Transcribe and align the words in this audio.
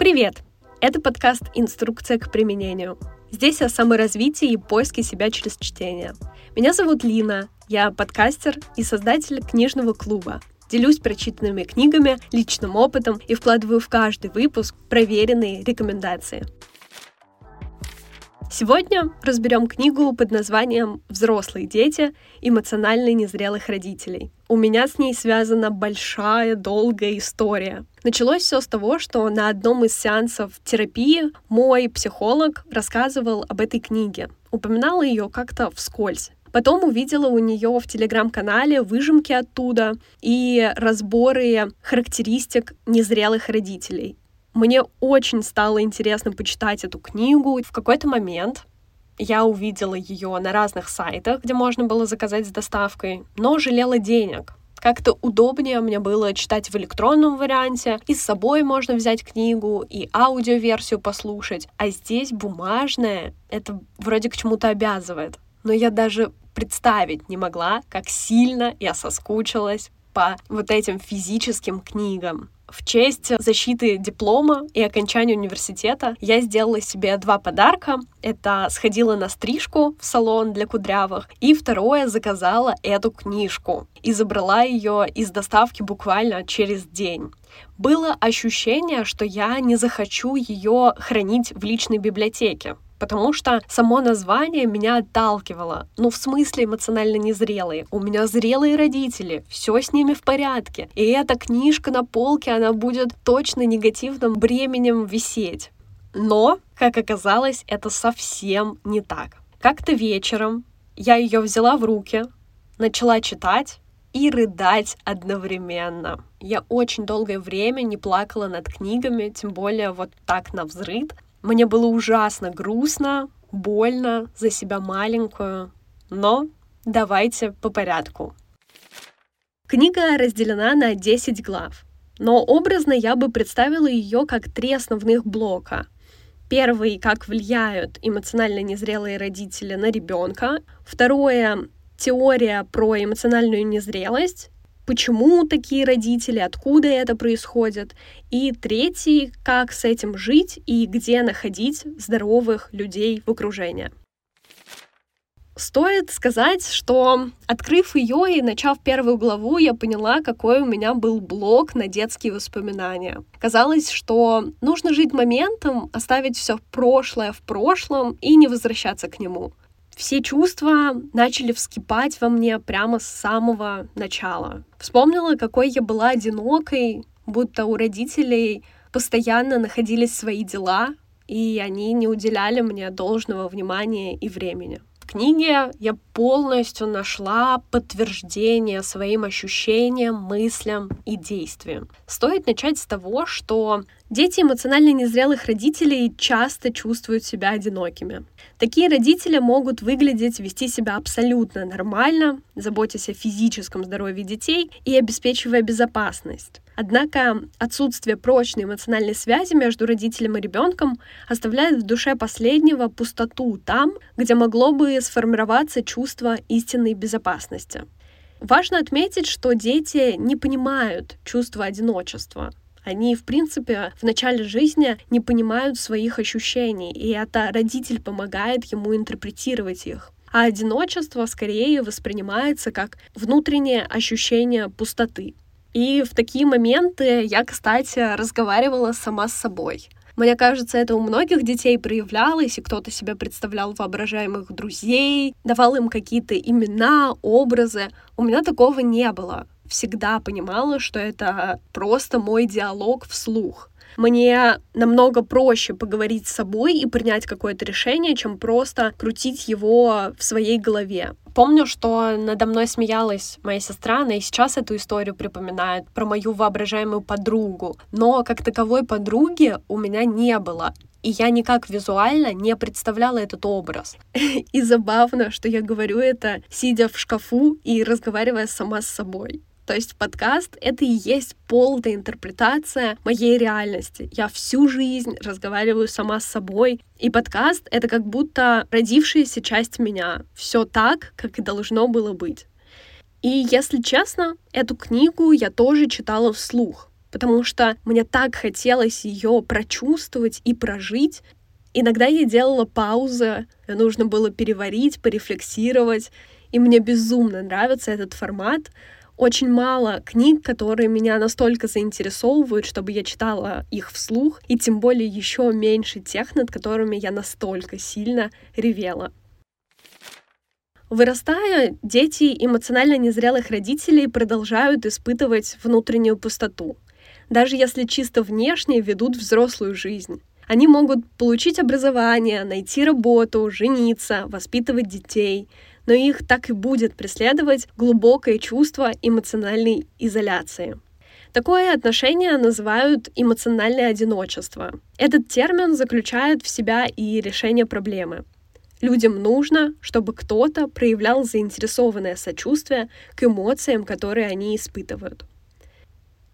Привет! 0.00 0.42
Это 0.80 0.98
подкаст 0.98 1.42
«Инструкция 1.54 2.18
к 2.18 2.32
применению». 2.32 2.98
Здесь 3.30 3.60
о 3.60 3.68
саморазвитии 3.68 4.50
и 4.50 4.56
поиске 4.56 5.02
себя 5.02 5.30
через 5.30 5.58
чтение. 5.58 6.14
Меня 6.56 6.72
зовут 6.72 7.04
Лина, 7.04 7.50
я 7.68 7.90
подкастер 7.90 8.56
и 8.78 8.82
создатель 8.82 9.42
книжного 9.42 9.92
клуба. 9.92 10.40
Делюсь 10.70 11.00
прочитанными 11.00 11.64
книгами, 11.64 12.16
личным 12.32 12.76
опытом 12.76 13.20
и 13.28 13.34
вкладываю 13.34 13.78
в 13.78 13.90
каждый 13.90 14.30
выпуск 14.30 14.74
проверенные 14.88 15.62
рекомендации. 15.64 16.46
Сегодня 18.52 19.12
разберем 19.22 19.68
книгу 19.68 20.12
под 20.12 20.32
названием 20.32 21.02
«Взрослые 21.08 21.66
дети. 21.68 22.12
Эмоционально 22.40 23.12
незрелых 23.12 23.68
родителей». 23.68 24.32
У 24.48 24.56
меня 24.56 24.88
с 24.88 24.98
ней 24.98 25.14
связана 25.14 25.70
большая, 25.70 26.56
долгая 26.56 27.16
история. 27.16 27.84
Началось 28.02 28.42
все 28.42 28.60
с 28.60 28.66
того, 28.66 28.98
что 28.98 29.30
на 29.30 29.50
одном 29.50 29.84
из 29.84 29.96
сеансов 29.96 30.54
терапии 30.64 31.30
мой 31.48 31.88
психолог 31.88 32.64
рассказывал 32.68 33.44
об 33.48 33.60
этой 33.60 33.78
книге. 33.78 34.30
Упоминала 34.50 35.04
ее 35.04 35.30
как-то 35.30 35.70
вскользь. 35.70 36.32
Потом 36.50 36.82
увидела 36.82 37.28
у 37.28 37.38
нее 37.38 37.78
в 37.78 37.86
телеграм-канале 37.86 38.82
выжимки 38.82 39.32
оттуда 39.32 39.92
и 40.20 40.72
разборы 40.74 41.70
характеристик 41.80 42.74
незрелых 42.86 43.48
родителей. 43.48 44.16
Мне 44.54 44.82
очень 45.00 45.42
стало 45.42 45.80
интересно 45.82 46.32
почитать 46.32 46.84
эту 46.84 46.98
книгу. 46.98 47.60
В 47.62 47.72
какой-то 47.72 48.08
момент 48.08 48.66
я 49.18 49.44
увидела 49.44 49.94
ее 49.94 50.38
на 50.38 50.52
разных 50.52 50.88
сайтах, 50.88 51.42
где 51.44 51.54
можно 51.54 51.84
было 51.84 52.06
заказать 52.06 52.46
с 52.46 52.50
доставкой, 52.50 53.24
но 53.36 53.58
жалела 53.58 53.98
денег. 53.98 54.54
Как-то 54.76 55.18
удобнее 55.20 55.80
мне 55.80 55.98
было 55.98 56.32
читать 56.32 56.70
в 56.70 56.76
электронном 56.76 57.36
варианте, 57.36 58.00
и 58.06 58.14
с 58.14 58.22
собой 58.22 58.62
можно 58.62 58.94
взять 58.94 59.22
книгу, 59.22 59.84
и 59.88 60.08
аудиоверсию 60.12 61.00
послушать. 61.00 61.68
А 61.76 61.90
здесь 61.90 62.32
бумажная, 62.32 63.34
это 63.50 63.78
вроде 63.98 64.30
к 64.30 64.36
чему-то 64.36 64.68
обязывает. 64.68 65.38
Но 65.64 65.72
я 65.72 65.90
даже 65.90 66.32
представить 66.54 67.28
не 67.28 67.36
могла, 67.36 67.82
как 67.90 68.08
сильно 68.08 68.74
я 68.80 68.94
соскучилась 68.94 69.90
по 70.14 70.36
вот 70.48 70.70
этим 70.70 70.98
физическим 70.98 71.80
книгам. 71.80 72.48
В 72.70 72.84
честь 72.84 73.32
защиты 73.40 73.98
диплома 73.98 74.62
и 74.74 74.82
окончания 74.82 75.34
университета 75.34 76.14
я 76.20 76.40
сделала 76.40 76.80
себе 76.80 77.16
два 77.16 77.38
подарка. 77.38 77.98
Это 78.22 78.68
сходила 78.70 79.16
на 79.16 79.28
стрижку 79.28 79.96
в 79.98 80.04
салон 80.04 80.52
для 80.52 80.66
кудрявых, 80.66 81.28
и 81.40 81.52
второе 81.52 82.06
заказала 82.06 82.76
эту 82.84 83.10
книжку 83.10 83.88
и 84.02 84.12
забрала 84.12 84.62
ее 84.62 85.06
из 85.12 85.30
доставки 85.30 85.82
буквально 85.82 86.46
через 86.46 86.84
день. 86.84 87.32
Было 87.76 88.16
ощущение, 88.20 89.04
что 89.04 89.24
я 89.24 89.58
не 89.58 89.74
захочу 89.74 90.36
ее 90.36 90.94
хранить 90.96 91.52
в 91.52 91.64
личной 91.64 91.98
библиотеке, 91.98 92.76
потому 93.00 93.32
что 93.32 93.62
само 93.66 94.00
название 94.00 94.66
меня 94.66 94.98
отталкивало. 94.98 95.88
Ну, 95.96 96.10
в 96.10 96.16
смысле 96.16 96.64
эмоционально 96.64 97.16
незрелые. 97.16 97.86
У 97.90 97.98
меня 97.98 98.26
зрелые 98.26 98.76
родители, 98.76 99.42
все 99.48 99.80
с 99.80 99.92
ними 99.92 100.14
в 100.14 100.22
порядке. 100.22 100.88
И 100.94 101.06
эта 101.06 101.36
книжка 101.36 101.90
на 101.90 102.04
полке, 102.04 102.52
она 102.52 102.72
будет 102.72 103.08
точно 103.24 103.64
негативным 103.66 104.34
бременем 104.34 105.06
висеть. 105.06 105.72
Но, 106.14 106.58
как 106.76 106.98
оказалось, 106.98 107.64
это 107.66 107.88
совсем 107.88 108.78
не 108.84 109.00
так. 109.00 109.38
Как-то 109.60 109.92
вечером 109.92 110.64
я 110.96 111.16
ее 111.16 111.40
взяла 111.40 111.76
в 111.76 111.84
руки, 111.84 112.24
начала 112.78 113.20
читать 113.20 113.80
и 114.12 114.28
рыдать 114.30 114.96
одновременно. 115.04 116.22
Я 116.40 116.64
очень 116.68 117.06
долгое 117.06 117.38
время 117.38 117.82
не 117.82 117.96
плакала 117.96 118.48
над 118.48 118.66
книгами, 118.66 119.28
тем 119.28 119.50
более 119.50 119.92
вот 119.92 120.10
так 120.26 120.52
на 120.52 120.64
взрыд, 120.64 121.14
мне 121.42 121.66
было 121.66 121.86
ужасно 121.86 122.50
грустно, 122.50 123.28
больно 123.52 124.30
за 124.36 124.50
себя 124.50 124.80
маленькую, 124.80 125.72
но 126.10 126.48
давайте 126.84 127.52
по 127.52 127.70
порядку. 127.70 128.34
Книга 129.66 130.18
разделена 130.18 130.74
на 130.74 130.94
10 130.94 131.42
глав, 131.42 131.84
но 132.18 132.42
образно 132.42 132.92
я 132.92 133.16
бы 133.16 133.30
представила 133.30 133.86
ее 133.86 134.26
как 134.26 134.50
три 134.50 134.74
основных 134.74 135.24
блока. 135.24 135.86
Первый, 136.48 136.98
как 136.98 137.28
влияют 137.28 137.98
эмоционально 138.02 138.62
незрелые 138.62 139.16
родители 139.16 139.76
на 139.76 139.90
ребенка. 139.90 140.58
Второе, 140.84 141.68
теория 141.96 142.66
про 142.72 143.04
эмоциональную 143.04 143.64
незрелость 143.66 144.50
почему 144.90 145.46
такие 145.46 145.84
родители, 145.84 146.40
откуда 146.40 146.88
это 146.88 147.14
происходит. 147.14 147.94
И 148.32 148.50
третий, 148.50 149.32
как 149.44 149.70
с 149.70 149.84
этим 149.84 150.18
жить 150.18 150.58
и 150.66 150.84
где 150.86 151.22
находить 151.22 151.84
здоровых 151.96 152.70
людей 152.72 153.22
в 153.24 153.30
окружении. 153.30 153.92
Стоит 155.54 156.10
сказать, 156.10 156.66
что 156.66 157.28
открыв 157.46 157.94
ее 157.94 158.36
и 158.36 158.42
начав 158.42 158.82
первую 158.82 159.16
главу, 159.16 159.58
я 159.58 159.74
поняла, 159.74 160.22
какой 160.22 160.60
у 160.60 160.66
меня 160.66 160.94
был 160.94 161.20
блок 161.20 161.76
на 161.76 161.86
детские 161.86 162.32
воспоминания. 162.32 163.22
Казалось, 163.38 163.90
что 163.90 164.46
нужно 164.60 164.92
жить 164.92 165.12
моментом, 165.12 165.88
оставить 165.92 166.36
все 166.36 166.58
прошлое 166.72 167.30
в 167.30 167.42
прошлом 167.42 168.18
и 168.20 168.34
не 168.34 168.48
возвращаться 168.48 169.06
к 169.06 169.20
нему 169.20 169.52
все 170.00 170.22
чувства 170.22 170.94
начали 171.12 171.52
вскипать 171.52 172.18
во 172.22 172.30
мне 172.30 172.58
прямо 172.58 172.98
с 172.98 173.06
самого 173.06 173.86
начала. 173.94 174.64
Вспомнила, 174.78 175.36
какой 175.36 175.68
я 175.68 175.82
была 175.82 176.08
одинокой, 176.08 177.04
будто 177.26 177.66
у 177.66 177.76
родителей 177.76 178.64
постоянно 178.92 179.58
находились 179.58 180.16
свои 180.16 180.42
дела, 180.42 180.94
и 181.28 181.62
они 181.62 181.92
не 181.92 182.08
уделяли 182.08 182.62
мне 182.62 182.90
должного 182.90 183.46
внимания 183.46 184.16
и 184.16 184.30
времени 184.30 184.80
книге 185.10 185.72
я 185.80 185.94
полностью 186.12 186.86
нашла 186.86 187.62
подтверждение 187.70 188.82
своим 188.82 189.24
ощущениям, 189.24 190.14
мыслям 190.16 190.88
и 191.04 191.16
действиям. 191.16 191.88
Стоит 192.06 192.46
начать 192.46 192.78
с 192.78 192.86
того, 192.86 193.26
что 193.26 193.82
дети 194.10 194.40
эмоционально 194.42 194.92
незрелых 194.92 195.46
родителей 195.46 196.12
часто 196.18 196.72
чувствуют 196.72 197.24
себя 197.24 197.50
одинокими. 197.50 198.24
Такие 198.58 198.88
родители 198.88 199.38
могут 199.38 199.80
выглядеть, 199.80 200.40
вести 200.40 200.68
себя 200.68 200.96
абсолютно 200.96 201.64
нормально, 201.64 202.40
заботясь 202.56 203.08
о 203.08 203.14
физическом 203.14 203.84
здоровье 203.84 204.24
детей 204.24 204.70
и 204.84 204.96
обеспечивая 204.96 205.62
безопасность. 205.62 206.60
Однако 206.76 207.42
отсутствие 207.58 208.16
прочной 208.16 208.64
эмоциональной 208.64 209.14
связи 209.14 209.54
между 209.54 209.86
родителем 209.86 210.36
и 210.36 210.40
ребенком 210.40 210.98
оставляет 211.28 211.82
в 211.82 211.86
душе 211.86 212.16
последнего 212.16 212.88
пустоту 212.88 213.58
там, 213.58 213.92
где 214.16 214.34
могло 214.34 214.72
бы 214.72 215.00
сформироваться 215.00 215.82
чувство 215.82 216.36
истинной 216.48 216.94
безопасности. 216.94 217.84
Важно 218.40 218.78
отметить, 218.78 219.26
что 219.26 219.52
дети 219.52 220.16
не 220.16 220.34
понимают 220.34 221.18
чувство 221.24 221.66
одиночества. 221.66 222.52
Они, 222.84 223.14
в 223.14 223.24
принципе, 223.24 223.92
в 223.96 224.02
начале 224.02 224.44
жизни 224.44 224.96
не 225.10 225.20
понимают 225.20 225.78
своих 225.78 226.18
ощущений, 226.18 226.92
и 226.92 227.10
это 227.10 227.50
родитель 227.52 228.00
помогает 228.00 228.64
ему 228.64 228.96
интерпретировать 228.96 229.86
их. 229.86 230.12
А 230.32 230.44
одиночество 230.44 231.26
скорее 231.26 231.82
воспринимается 231.82 232.70
как 232.70 232.98
внутреннее 233.14 233.82
ощущение 233.82 234.68
пустоты. 234.68 235.34
И 235.72 236.02
в 236.02 236.14
такие 236.14 236.46
моменты 236.46 237.24
я, 237.24 237.44
кстати, 237.44 238.16
разговаривала 238.16 238.92
сама 238.92 239.28
с 239.28 239.32
собой. 239.32 239.88
Мне 240.16 240.36
кажется, 240.36 240.76
это 240.78 240.96
у 240.96 241.00
многих 241.00 241.44
детей 241.44 241.78
проявлялось, 241.78 242.58
и 242.58 242.62
кто-то 242.62 242.90
себя 242.90 243.14
представлял 243.14 243.72
воображаемых 243.72 244.52
друзей, 244.52 245.34
давал 245.44 245.76
им 245.76 245.88
какие-то 245.88 246.34
имена, 246.36 247.14
образы. 247.22 247.88
У 248.16 248.24
меня 248.24 248.42
такого 248.42 248.80
не 248.80 249.10
было. 249.12 249.46
Всегда 249.70 250.18
понимала, 250.18 250.80
что 250.80 250.98
это 250.98 251.60
просто 251.72 252.18
мой 252.18 252.44
диалог 252.44 253.06
вслух 253.06 253.70
мне 253.96 254.60
намного 254.72 255.22
проще 255.22 255.74
поговорить 255.74 256.26
с 256.26 256.34
собой 256.34 256.74
и 256.78 256.86
принять 256.86 257.26
какое-то 257.26 257.64
решение, 257.64 258.14
чем 258.14 258.38
просто 258.38 258.92
крутить 258.96 259.48
его 259.48 260.12
в 260.16 260.22
своей 260.22 260.58
голове. 260.58 261.14
Помню, 261.34 261.66
что 261.66 262.16
надо 262.16 262.46
мной 262.46 262.66
смеялась 262.66 263.38
моя 263.42 263.60
сестра, 263.60 264.00
она 264.00 264.14
и 264.14 264.20
сейчас 264.20 264.56
эту 264.56 264.76
историю 264.76 265.14
припоминает 265.14 265.88
про 265.90 266.04
мою 266.04 266.32
воображаемую 266.32 267.02
подругу. 267.02 267.76
Но 267.92 268.24
как 268.24 268.42
таковой 268.42 268.84
подруги 268.84 269.56
у 269.68 269.76
меня 269.76 270.04
не 270.04 270.38
было. 270.38 270.72
И 271.02 271.10
я 271.10 271.30
никак 271.30 271.70
визуально 271.70 272.34
не 272.34 272.56
представляла 272.56 273.18
этот 273.18 273.46
образ. 273.46 273.96
И 274.52 274.62
забавно, 274.62 275.30
что 275.30 275.48
я 275.48 275.62
говорю 275.62 275.98
это, 275.98 276.42
сидя 276.50 276.88
в 276.88 276.98
шкафу 276.98 277.56
и 277.64 277.82
разговаривая 277.82 278.46
сама 278.46 278.82
с 278.82 278.86
собой. 278.86 279.42
То 279.70 279.76
есть 279.76 279.94
подкаст— 279.94 280.56
это 280.60 280.84
и 280.84 280.88
есть 280.88 281.36
полная 281.46 281.94
интерпретация 281.94 282.98
моей 283.04 283.38
реальности. 283.38 284.10
Я 284.12 284.26
всю 284.26 284.66
жизнь 284.66 285.14
разговариваю 285.22 285.86
сама 285.86 286.18
с 286.18 286.24
собой, 286.24 286.80
и 286.98 287.08
подкаст— 287.08 287.68
это 287.70 287.86
как 287.86 288.04
будто 288.04 288.66
родившаяся 288.72 289.40
часть 289.40 289.78
меня. 289.78 290.24
Все 290.34 290.64
так, 290.64 291.12
как 291.14 291.38
и 291.38 291.42
должно 291.42 291.86
было 291.86 292.12
быть. 292.12 292.46
И, 293.22 293.46
если 293.48 293.80
честно, 293.80 294.34
эту 294.52 294.74
книгу 294.74 295.30
я 295.30 295.50
тоже 295.50 295.86
читала 295.86 296.32
вслух. 296.32 296.90
потому 297.12 297.44
что 297.44 297.76
мне 297.84 298.02
так 298.02 298.34
хотелось 298.34 299.04
ее 299.04 299.40
прочувствовать 299.46 300.40
и 300.44 300.52
прожить. 300.52 301.22
Иногда 301.74 302.06
я 302.06 302.24
делала 302.24 302.64
паузы, 302.64 303.46
нужно 303.68 304.06
было 304.06 304.30
переварить, 304.30 305.00
порефлексировать, 305.00 306.10
и 306.50 306.58
мне 306.58 306.80
безумно 306.80 307.42
нравится 307.42 307.92
этот 307.92 308.14
формат. 308.14 308.70
Очень 309.20 309.50
мало 309.50 310.00
книг, 310.00 310.42
которые 310.42 310.88
меня 310.88 311.18
настолько 311.18 311.66
заинтересовывают, 311.66 312.64
чтобы 312.64 312.92
я 312.92 313.04
читала 313.04 313.66
их 313.70 313.92
вслух, 313.92 314.40
и 314.48 314.56
тем 314.56 314.80
более 314.80 315.06
еще 315.06 315.52
меньше 315.52 316.00
тех, 316.00 316.34
над 316.34 316.50
которыми 316.50 316.96
я 316.96 317.10
настолько 317.10 317.78
сильно 317.78 318.30
ревела. 318.56 319.12
Вырастая, 320.88 321.76
дети 321.82 322.34
эмоционально 322.38 322.96
незрелых 322.96 323.50
родителей 323.50 324.08
продолжают 324.08 324.86
испытывать 324.86 325.58
внутреннюю 325.62 326.16
пустоту, 326.16 326.78
даже 327.28 327.56
если 327.56 327.84
чисто 327.84 328.22
внешне 328.22 328.80
ведут 328.80 329.16
взрослую 329.16 329.74
жизнь. 329.74 330.22
Они 330.48 330.66
могут 330.66 331.04
получить 331.18 331.58
образование, 331.58 332.44
найти 332.44 332.86
работу, 332.86 333.50
жениться, 333.50 334.24
воспитывать 334.28 334.88
детей, 334.88 335.46
но 335.90 335.96
их 335.96 336.24
так 336.24 336.48
и 336.48 336.52
будет 336.52 336.94
преследовать 336.94 337.66
глубокое 337.76 338.38
чувство 338.38 338.92
эмоциональной 339.02 339.88
изоляции. 339.98 340.78
Такое 341.32 341.74
отношение 341.74 342.38
называют 342.38 343.10
эмоциональное 343.16 343.88
одиночество. 343.88 344.78
Этот 344.98 345.26
термин 345.26 345.74
заключает 345.74 346.42
в 346.42 346.48
себя 346.48 346.86
и 346.86 347.20
решение 347.20 347.66
проблемы. 347.66 348.22
Людям 348.80 349.20
нужно, 349.20 349.74
чтобы 349.80 350.12
кто-то 350.14 350.68
проявлял 350.68 351.24
заинтересованное 351.24 352.14
сочувствие 352.14 352.88
к 353.16 353.24
эмоциям, 353.24 353.84
которые 353.84 354.28
они 354.28 354.54
испытывают. 354.54 355.24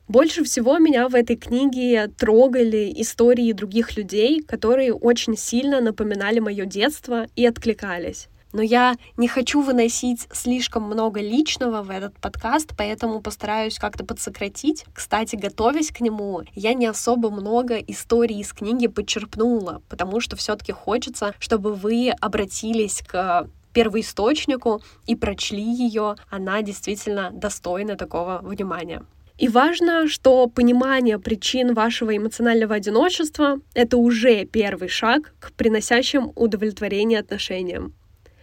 Больше 0.06 0.44
всего 0.44 0.76
меня 0.76 1.08
в 1.08 1.14
этой 1.14 1.36
книге 1.36 2.08
трогали 2.08 2.92
истории 2.96 3.52
других 3.52 3.96
людей, 3.96 4.42
которые 4.42 4.92
очень 4.92 5.34
сильно 5.34 5.80
напоминали 5.80 6.40
мое 6.40 6.66
детство 6.66 7.26
и 7.36 7.46
откликались. 7.46 8.28
Но 8.56 8.62
я 8.62 8.96
не 9.18 9.28
хочу 9.28 9.60
выносить 9.60 10.26
слишком 10.32 10.84
много 10.84 11.20
личного 11.20 11.82
в 11.82 11.90
этот 11.90 12.18
подкаст, 12.18 12.72
поэтому 12.74 13.20
постараюсь 13.20 13.78
как-то 13.78 14.02
подсократить. 14.02 14.86
Кстати, 14.94 15.36
готовясь 15.36 15.90
к 15.90 16.00
нему, 16.00 16.40
я 16.54 16.72
не 16.72 16.86
особо 16.86 17.28
много 17.28 17.76
историй 17.76 18.40
из 18.40 18.54
книги 18.54 18.86
подчерпнула, 18.86 19.82
потому 19.90 20.20
что 20.20 20.36
все-таки 20.36 20.72
хочется, 20.72 21.34
чтобы 21.38 21.74
вы 21.74 22.08
обратились 22.18 23.02
к 23.06 23.46
первоисточнику 23.74 24.80
и 25.06 25.14
прочли 25.16 25.62
ее. 25.62 26.16
Она 26.30 26.62
действительно 26.62 27.30
достойна 27.34 27.96
такого 27.96 28.40
внимания. 28.42 29.04
И 29.36 29.48
важно, 29.48 30.08
что 30.08 30.46
понимание 30.46 31.18
причин 31.18 31.74
вашего 31.74 32.16
эмоционального 32.16 32.76
одиночества— 32.76 33.58
это 33.74 33.98
уже 33.98 34.46
первый 34.46 34.88
шаг 34.88 35.34
к 35.40 35.52
приносящим 35.52 36.32
удовлетворение 36.34 37.18
отношениям. 37.18 37.92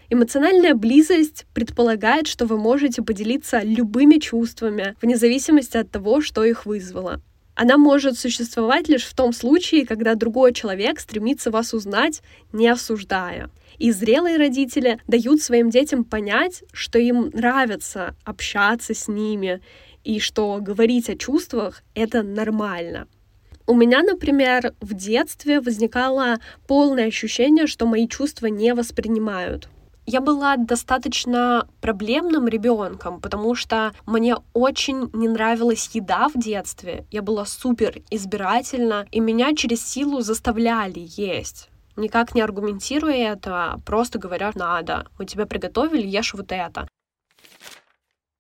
Эмоциональная 0.09 0.75
близость 0.75 1.45
предполагает, 1.53 2.27
что 2.27 2.45
вы 2.45 2.57
можете 2.57 3.01
поделиться 3.01 3.61
любыми 3.63 4.17
чувствами, 4.17 4.95
вне 5.01 5.17
зависимости 5.17 5.77
от 5.77 5.89
того, 5.89 6.21
что 6.21 6.43
их 6.43 6.65
вызвало. 6.65 7.21
Она 7.55 7.77
может 7.77 8.17
существовать 8.17 8.89
лишь 8.89 9.05
в 9.05 9.13
том 9.13 9.31
случае, 9.31 9.85
когда 9.85 10.15
другой 10.15 10.53
человек 10.53 10.99
стремится 10.99 11.51
вас 11.51 11.73
узнать, 11.73 12.21
не 12.51 12.67
осуждая. 12.67 13.49
И 13.77 13.91
зрелые 13.91 14.37
родители 14.37 14.99
дают 15.07 15.41
своим 15.41 15.69
детям 15.69 16.03
понять, 16.03 16.63
что 16.71 16.97
им 16.97 17.29
нравится 17.33 18.15
общаться 18.23 18.93
с 18.93 19.07
ними, 19.07 19.61
и 20.03 20.19
что 20.19 20.57
говорить 20.61 21.09
о 21.09 21.15
чувствах— 21.15 21.83
это 21.95 22.23
нормально. 22.23 23.07
У 23.65 23.73
меня, 23.73 24.01
например, 24.01 24.73
в 24.81 24.93
детстве 24.93 25.61
возникало 25.61 26.39
полное 26.67 27.07
ощущение, 27.07 27.67
что 27.67 27.85
мои 27.85 28.07
чувства 28.07 28.47
не 28.47 28.73
воспринимают. 28.73 29.69
Я 30.05 30.19
была 30.21 30.57
достаточно 30.57 31.67
проблемным 31.81 32.47
ребенком, 32.47 33.21
потому 33.21 33.55
что 33.55 33.93
мне 34.05 34.35
очень 34.53 35.09
не 35.13 35.27
нравилась 35.27 35.89
еда 35.93 36.27
в 36.29 36.37
детстве. 36.37 37.05
Я 37.09 37.21
была 37.21 37.45
супер 37.45 38.01
избирательна, 38.11 39.07
и 39.11 39.19
меня 39.19 39.55
через 39.55 39.85
силу 39.85 40.21
заставляли 40.21 41.07
есть 41.15 41.69
никак 41.95 42.35
не 42.35 42.41
аргументируя 42.41 43.33
это, 43.33 43.79
просто 43.85 44.19
говоря, 44.19 44.51
надо, 44.55 45.07
мы 45.17 45.25
тебе 45.25 45.45
приготовили, 45.45 46.07
ешь 46.07 46.33
вот 46.33 46.51
это. 46.51 46.87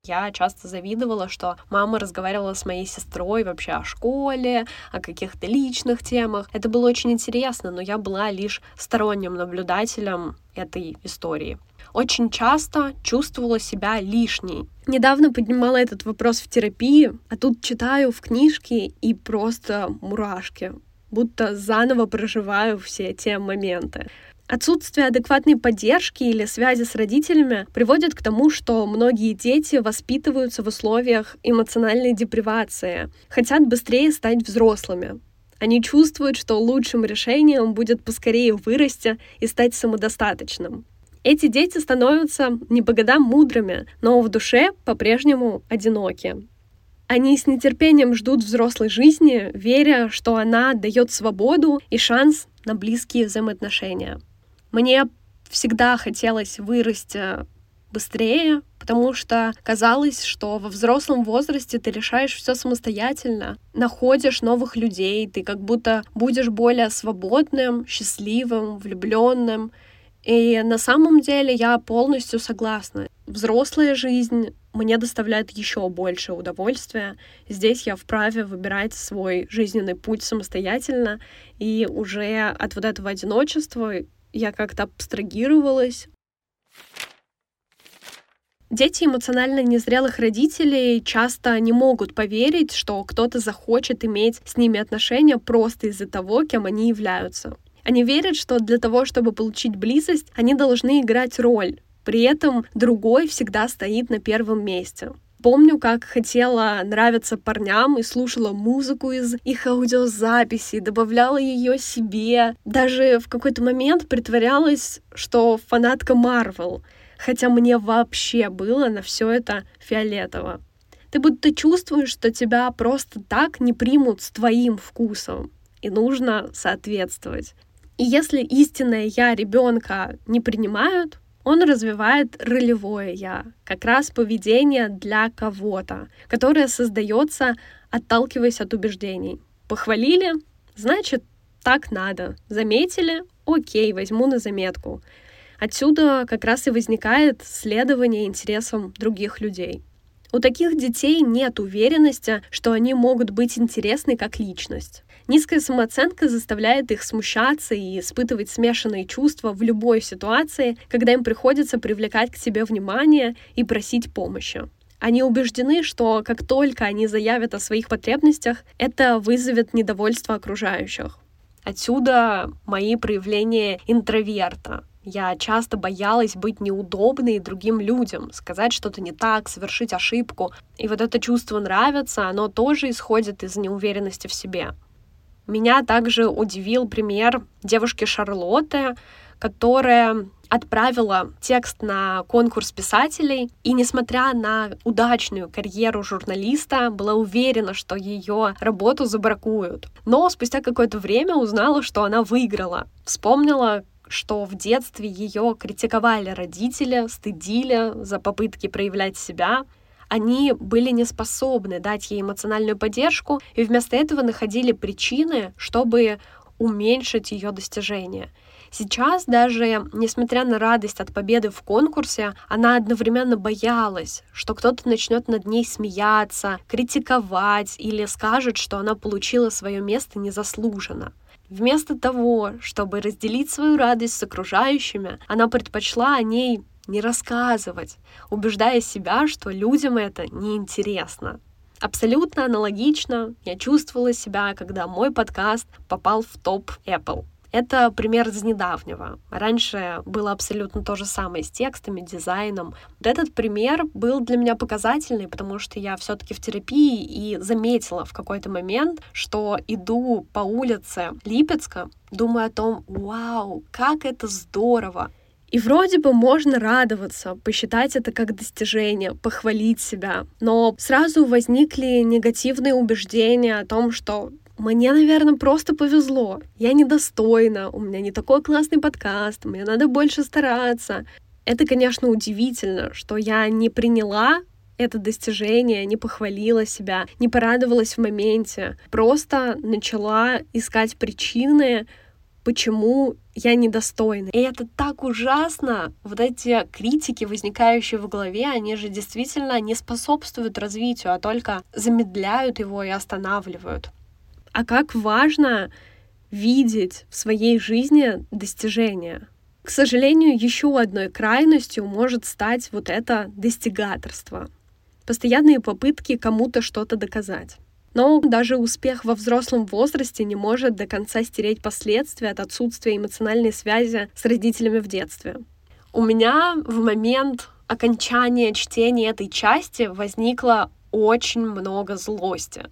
Я 0.05 0.33
часто 0.33 0.67
завидовала, 0.67 1.29
что 1.29 1.55
мама 1.69 1.97
разговаривала 1.97 2.53
с 2.53 2.65
моей 2.65 2.85
сестрой 2.85 3.45
вообще 3.45 3.71
о 3.71 3.85
школе, 3.85 4.65
о 4.91 4.99
каких-то 4.99 5.47
личных 5.47 6.03
темах. 6.03 6.49
Это 6.51 6.67
было 6.67 6.89
очень 6.89 7.13
интересно, 7.13 7.71
но 7.71 7.79
я 7.79 7.97
была 7.97 8.29
лишь 8.29 8.61
сторонним 8.77 9.35
наблюдателем 9.35 10.35
этой 10.55 10.97
истории. 11.03 11.57
Очень 11.93 12.29
часто 12.29 12.91
чувствовала 13.01 13.59
себя 13.59 14.01
лишней. 14.01 14.67
Недавно 14.87 15.31
поднимала 15.31 15.77
этот 15.77 16.03
вопрос 16.03 16.41
в 16.41 16.49
терапии, 16.49 17.13
а 17.29 17.37
тут 17.37 17.61
читаю 17.61 18.11
в 18.11 18.19
книжке 18.19 18.87
и 18.87 19.13
просто 19.13 19.87
мурашки, 20.01 20.73
будто 21.11 21.55
заново 21.55 22.07
проживаю 22.07 22.77
все 22.77 23.13
те 23.13 23.39
моменты. 23.39 24.09
Отсутствие 24.47 25.07
адекватной 25.07 25.55
поддержки 25.55 26.23
или 26.23 26.45
связи 26.45 26.83
с 26.83 26.95
родителями 26.95 27.65
приводит 27.73 28.13
к 28.13 28.21
тому, 28.21 28.49
что 28.49 28.85
многие 28.85 29.33
дети 29.33 29.77
воспитываются 29.77 30.63
в 30.63 30.67
условиях 30.67 31.37
эмоциональной 31.43 32.13
депривации, 32.13 33.09
хотят 33.29 33.65
быстрее 33.67 34.11
стать 34.11 34.45
взрослыми. 34.45 35.21
Они 35.59 35.81
чувствуют, 35.81 36.35
что 36.35 36.59
лучшим 36.59 37.05
решением 37.05 37.73
будет 37.73 38.03
поскорее 38.03 38.53
вырасти 38.53 39.17
и 39.39 39.47
стать 39.47 39.73
самодостаточным. 39.73 40.85
Эти 41.23 41.47
дети 41.47 41.77
становятся 41.77 42.59
не 42.69 42.81
по 42.81 42.91
годам 42.91 43.23
мудрыми, 43.23 43.85
но 44.01 44.19
в 44.19 44.27
душе 44.27 44.71
по-прежнему 44.83 45.63
одиноки. 45.69 46.35
Они 47.07 47.37
с 47.37 47.47
нетерпением 47.47 48.13
ждут 48.13 48.43
взрослой 48.43 48.89
жизни, 48.89 49.51
веря, 49.53 50.09
что 50.09 50.35
она 50.35 50.73
дает 50.73 51.11
свободу 51.11 51.79
и 51.89 51.97
шанс 51.97 52.47
на 52.65 52.75
близкие 52.75 53.27
взаимоотношения. 53.27 54.19
Мне 54.73 55.03
всегда 55.51 55.97
хотелось 55.97 56.57
вырасти 56.57 57.45
быстрее, 57.91 58.63
потому 58.79 59.13
что 59.13 59.53
казалось, 59.61 60.23
что 60.23 60.57
во 60.57 60.67
взрослом 60.67 61.23
возрасте 61.23 61.77
ты 61.77 61.91
решаешь 61.91 62.33
все 62.33 62.55
самостоятельно, 62.55 63.59
находишь 63.75 64.41
новых 64.41 64.75
людей, 64.75 65.27
ты 65.27 65.43
как 65.43 65.61
будто 65.61 66.03
будешь 66.15 66.49
более 66.49 66.89
свободным, 66.89 67.85
счастливым, 67.85 68.79
влюбленным. 68.79 69.71
И 70.23 70.59
на 70.63 70.79
самом 70.79 71.21
деле 71.21 71.53
я 71.53 71.77
полностью 71.77 72.39
согласна. 72.39 73.07
Взрослая 73.27 73.93
жизнь 73.93 74.55
мне 74.73 74.97
доставляет 74.97 75.51
еще 75.51 75.87
больше 75.87 76.33
удовольствия. 76.33 77.15
Здесь 77.47 77.85
я 77.85 77.95
вправе 77.95 78.43
выбирать 78.43 78.95
свой 78.95 79.45
жизненный 79.51 79.95
путь 79.95 80.23
самостоятельно, 80.23 81.19
и 81.59 81.85
уже 81.87 82.55
от 82.57 82.75
вот 82.75 82.85
этого 82.85 83.11
одиночества 83.11 83.93
я 84.33 84.51
как-то 84.51 84.83
абстрагировалась. 84.83 86.07
Дети 88.69 89.03
эмоционально 89.03 89.61
незрелых 89.61 90.17
родителей 90.17 90.99
часто 91.03 91.59
не 91.59 91.71
могут 91.71 92.15
поверить, 92.15 92.71
что 92.71 93.03
кто-то 93.03 93.37
захочет 93.37 94.03
иметь 94.03 94.41
с 94.45 94.57
ними 94.57 94.79
отношения 94.79 95.37
просто 95.37 95.87
из-за 95.87 96.07
того, 96.07 96.43
кем 96.43 96.65
они 96.65 96.89
являются. 96.89 97.55
Они 97.83 98.03
верят, 98.03 98.35
что 98.35 98.59
для 98.59 98.79
того, 98.79 99.05
чтобы 99.05 99.31
получить 99.31 99.75
близость, 99.75 100.27
они 100.35 100.55
должны 100.55 101.01
играть 101.01 101.39
роль. 101.39 101.81
При 102.03 102.23
этом 102.23 102.65
другой 102.73 103.27
всегда 103.27 103.67
стоит 103.67 104.09
на 104.09 104.19
первом 104.19 104.65
месте. 104.65 105.11
Помню, 105.43 105.77
как 105.77 106.05
хотела 106.05 106.79
нравиться 106.85 107.37
парням 107.37 107.97
и 107.97 108.03
слушала 108.03 108.53
музыку 108.53 109.11
из 109.11 109.35
их 109.43 109.67
аудиозаписей, 109.67 110.79
добавляла 110.79 111.37
ее 111.37 111.77
себе. 111.77 112.55
Даже 112.63 113.19
в 113.19 113.27
какой-то 113.27 113.61
момент 113.61 114.07
притворялась, 114.07 115.01
что 115.13 115.59
фанатка 115.67 116.15
Марвел, 116.15 116.81
хотя 117.17 117.49
мне 117.49 117.77
вообще 117.77 118.47
было 118.47 118.87
на 118.87 119.01
все 119.01 119.29
это 119.29 119.65
фиолетово. 119.79 120.61
Ты 121.11 121.19
будто 121.19 121.53
чувствуешь, 121.53 122.09
что 122.09 122.31
тебя 122.31 122.71
просто 122.71 123.21
так 123.21 123.59
не 123.59 123.73
примут 123.73 124.21
с 124.21 124.31
твоим 124.31 124.77
вкусом, 124.77 125.51
и 125.81 125.89
нужно 125.89 126.51
соответствовать. 126.53 127.53
И 127.97 128.05
если 128.05 128.39
истинное 128.39 129.11
я 129.15 129.35
ребенка 129.35 130.17
не 130.25 130.39
принимают, 130.39 131.19
он 131.43 131.63
развивает 131.63 132.41
ролевое 132.41 133.13
«я», 133.13 133.45
как 133.63 133.83
раз 133.85 134.11
поведение 134.11 134.89
для 134.89 135.29
кого-то, 135.29 136.07
которое 136.27 136.67
создается, 136.67 137.55
отталкиваясь 137.89 138.61
от 138.61 138.73
убеждений. 138.73 139.41
Похвалили? 139.67 140.33
Значит, 140.75 141.23
так 141.63 141.91
надо. 141.91 142.35
Заметили? 142.49 143.23
Окей, 143.45 143.93
возьму 143.93 144.27
на 144.27 144.39
заметку. 144.39 145.01
Отсюда 145.59 146.25
как 146.27 146.43
раз 146.43 146.67
и 146.67 146.71
возникает 146.71 147.41
следование 147.43 148.25
интересам 148.25 148.93
других 148.97 149.39
людей. 149.39 149.81
У 150.31 150.39
таких 150.39 150.77
детей 150.77 151.21
нет 151.21 151.59
уверенности, 151.59 152.41
что 152.49 152.71
они 152.71 152.93
могут 152.93 153.29
быть 153.29 153.57
интересны 153.59 154.17
как 154.17 154.39
личность. 154.39 155.03
Низкая 155.27 155.61
самооценка 155.61 156.27
заставляет 156.27 156.91
их 156.91 157.01
смущаться 157.01 157.75
и 157.75 157.99
испытывать 157.99 158.49
смешанные 158.49 159.05
чувства 159.05 159.53
в 159.53 159.61
любой 159.61 160.01
ситуации, 160.01 160.77
когда 160.89 161.13
им 161.13 161.23
приходится 161.23 161.79
привлекать 161.79 162.31
к 162.31 162.35
себе 162.35 162.65
внимание 162.65 163.35
и 163.55 163.63
просить 163.63 164.13
помощи. 164.13 164.67
Они 164.99 165.23
убеждены, 165.23 165.83
что 165.83 166.23
как 166.25 166.45
только 166.45 166.85
они 166.85 167.07
заявят 167.07 167.53
о 167.53 167.59
своих 167.59 167.87
потребностях, 167.87 168.63
это 168.77 169.19
вызовет 169.19 169.73
недовольство 169.73 170.35
окружающих. 170.35 171.19
Отсюда 171.63 172.51
мои 172.65 172.95
проявления 172.97 173.79
интроверта. 173.87 174.83
Я 175.05 175.35
часто 175.35 175.75
боялась 175.75 176.35
быть 176.35 176.61
неудобной 176.61 177.39
другим 177.39 177.81
людям, 177.81 178.31
сказать 178.31 178.71
что-то 178.71 179.01
не 179.01 179.11
так, 179.11 179.49
совершить 179.49 179.91
ошибку. 179.91 180.53
И 180.77 180.87
вот 180.87 181.01
это 181.01 181.19
чувство 181.19 181.59
нравится, 181.59 182.27
оно 182.27 182.47
тоже 182.47 182.89
исходит 182.89 183.43
из 183.43 183.57
неуверенности 183.57 184.27
в 184.27 184.33
себе. 184.33 184.73
Меня 185.47 185.83
также 185.83 186.27
удивил 186.27 186.87
пример 186.87 187.43
девушки 187.63 188.05
Шарлотты, 188.05 188.95
которая 189.39 190.25
отправила 190.47 191.33
текст 191.41 191.81
на 191.81 192.23
конкурс 192.27 192.71
писателей, 192.71 193.51
и 193.63 193.73
несмотря 193.73 194.33
на 194.33 194.77
удачную 194.83 195.49
карьеру 195.49 196.03
журналиста, 196.03 196.91
была 196.91 197.15
уверена, 197.15 197.73
что 197.73 197.95
ее 197.95 198.55
работу 198.59 199.05
забракуют. 199.05 199.87
Но 200.05 200.29
спустя 200.29 200.61
какое-то 200.61 200.99
время 200.99 201.35
узнала, 201.35 201.81
что 201.81 202.03
она 202.03 202.23
выиграла. 202.23 202.87
Вспомнила, 203.03 203.83
что 204.07 204.45
в 204.45 204.55
детстве 204.55 205.09
ее 205.09 205.55
критиковали 205.59 206.29
родители, 206.29 207.07
стыдили 207.07 207.91
за 208.03 208.19
попытки 208.19 208.67
проявлять 208.67 209.17
себя, 209.17 209.63
они 210.13 210.53
были 210.53 210.91
не 210.91 211.05
способны 211.05 211.79
дать 211.79 212.11
ей 212.11 212.21
эмоциональную 212.21 212.77
поддержку 212.77 213.41
и 213.55 213.63
вместо 213.63 213.95
этого 213.95 214.21
находили 214.21 214.71
причины, 214.71 215.55
чтобы 215.57 216.19
уменьшить 216.59 217.31
ее 217.31 217.51
достижения. 217.51 218.29
Сейчас 218.69 219.25
даже, 219.25 219.89
несмотря 219.91 220.45
на 220.45 220.59
радость 220.59 220.99
от 220.99 221.11
победы 221.11 221.49
в 221.49 221.63
конкурсе, 221.63 222.35
она 222.47 222.75
одновременно 222.75 223.37
боялась, 223.37 224.21
что 224.31 224.53
кто-то 224.53 224.87
начнет 224.87 225.27
над 225.27 225.47
ней 225.47 225.65
смеяться, 225.65 226.59
критиковать 226.67 227.73
или 227.79 228.05
скажет, 228.05 228.57
что 228.57 228.77
она 228.77 228.93
получила 228.93 229.49
свое 229.49 229.81
место 229.81 230.19
незаслуженно. 230.19 231.13
Вместо 231.49 231.97
того, 231.97 232.51
чтобы 232.61 233.01
разделить 233.01 233.49
свою 233.49 233.77
радость 233.77 234.15
с 234.15 234.21
окружающими, 234.21 235.17
она 235.27 235.47
предпочла 235.47 236.15
о 236.15 236.21
ней 236.21 236.61
не 236.87 237.01
рассказывать, 237.01 237.97
убеждая 238.29 238.81
себя, 238.81 239.27
что 239.27 239.49
людям 239.49 239.97
это 239.97 240.25
неинтересно. 240.27 241.39
Абсолютно 241.79 242.45
аналогично 242.45 243.33
я 243.43 243.57
чувствовала 243.57 244.13
себя, 244.13 244.53
когда 244.55 244.87
мой 244.87 245.11
подкаст 245.11 245.67
попал 245.87 246.21
в 246.21 246.37
топ 246.41 246.71
Apple. 246.85 247.25
Это 247.53 247.91
пример 247.91 248.29
из 248.29 248.41
недавнего. 248.41 249.19
Раньше 249.29 250.01
было 250.05 250.31
абсолютно 250.31 250.83
то 250.83 250.95
же 250.95 251.05
самое 251.05 251.43
с 251.43 251.51
текстами, 251.51 252.01
дизайном. 252.01 252.73
Вот 252.97 253.05
этот 253.05 253.35
пример 253.35 253.83
был 253.93 254.21
для 254.21 254.37
меня 254.37 254.55
показательный, 254.55 255.27
потому 255.27 255.59
что 255.59 255.79
я 255.79 255.95
все-таки 255.97 256.33
в 256.33 256.41
терапии 256.41 257.03
и 257.03 257.37
заметила 257.37 258.05
в 258.05 258.13
какой-то 258.13 258.49
момент, 258.49 259.01
что 259.11 259.59
иду 259.67 260.25
по 260.33 260.39
улице 260.39 261.11
Липецка, 261.25 261.91
думаю 262.09 262.47
о 262.47 262.49
том, 262.49 262.85
вау, 262.87 263.63
как 263.69 264.03
это 264.03 264.25
здорово, 264.25 265.11
и 265.53 265.59
вроде 265.59 265.99
бы 265.99 266.13
можно 266.13 266.57
радоваться, 266.57 267.35
посчитать 267.35 267.95
это 267.95 268.11
как 268.11 268.35
достижение, 268.35 269.13
похвалить 269.13 269.79
себя. 269.79 270.25
Но 270.39 270.75
сразу 270.79 271.25
возникли 271.25 272.01
негативные 272.01 272.73
убеждения 272.73 273.59
о 273.59 273.65
том, 273.65 273.91
что 273.91 274.31
мне, 274.57 274.91
наверное, 274.91 275.35
просто 275.35 275.75
повезло. 275.75 276.41
Я 276.57 276.73
недостойна, 276.73 277.69
у 277.69 277.79
меня 277.79 278.01
не 278.01 278.11
такой 278.11 278.41
классный 278.41 278.79
подкаст, 278.79 279.45
мне 279.45 279.63
надо 279.63 279.87
больше 279.87 280.23
стараться. 280.23 281.05
Это, 281.45 281.67
конечно, 281.67 282.07
удивительно, 282.07 282.91
что 282.91 283.15
я 283.17 283.47
не 283.49 283.69
приняла 283.69 284.41
это 284.77 284.97
достижение, 284.97 285.85
не 285.85 285.97
похвалила 285.97 286.65
себя, 286.65 287.05
не 287.19 287.29
порадовалась 287.29 287.93
в 287.93 288.01
моменте, 288.01 288.79
просто 288.89 289.55
начала 289.61 290.39
искать 290.51 290.97
причины, 290.97 291.85
почему 292.43 293.15
я 293.35 293.55
недостойна. 293.55 294.29
И 294.29 294.39
это 294.39 294.67
так 294.75 295.03
ужасно. 295.03 295.93
Вот 296.03 296.19
эти 296.19 296.67
критики, 296.71 297.25
возникающие 297.25 297.99
в 297.99 298.07
голове, 298.07 298.47
они 298.47 298.75
же 298.75 298.89
действительно 298.89 299.59
не 299.59 299.75
способствуют 299.75 300.57
развитию, 300.57 301.13
а 301.13 301.19
только 301.19 301.63
замедляют 301.73 302.59
его 302.59 302.83
и 302.83 302.89
останавливают 302.89 303.91
а 304.53 304.63
как 304.63 304.95
важно 304.95 305.71
видеть 306.31 307.05
в 307.09 307.15
своей 307.15 307.59
жизни 307.59 308.25
достижения. 308.31 309.27
К 309.63 309.69
сожалению, 309.69 310.37
еще 310.37 310.79
одной 310.79 311.09
крайностью 311.09 311.85
может 311.85 312.25
стать 312.25 312.71
вот 312.71 312.89
это 312.89 313.31
достигаторство. 313.35 314.49
Постоянные 315.05 315.59
попытки 315.59 316.17
кому-то 316.17 316.61
что-то 316.61 316.95
доказать. 316.95 317.57
Но 317.93 318.19
даже 318.21 318.57
успех 318.57 319.05
во 319.05 319.13
взрослом 319.13 319.65
возрасте 319.65 320.23
не 320.23 320.35
может 320.35 320.75
до 320.75 320.87
конца 320.87 321.23
стереть 321.23 321.61
последствия 321.61 322.29
от 322.29 322.39
отсутствия 322.39 322.97
эмоциональной 322.97 323.53
связи 323.53 324.09
с 324.15 324.25
родителями 324.25 324.79
в 324.79 324.87
детстве. 324.87 325.37
У 325.91 326.03
меня 326.03 326.55
в 326.65 326.83
момент 326.83 327.49
окончания 327.67 328.53
чтения 328.53 329.09
этой 329.09 329.29
части 329.29 329.83
возникло 329.83 330.71
очень 330.91 331.41
много 331.41 331.97
злости. 331.97 332.65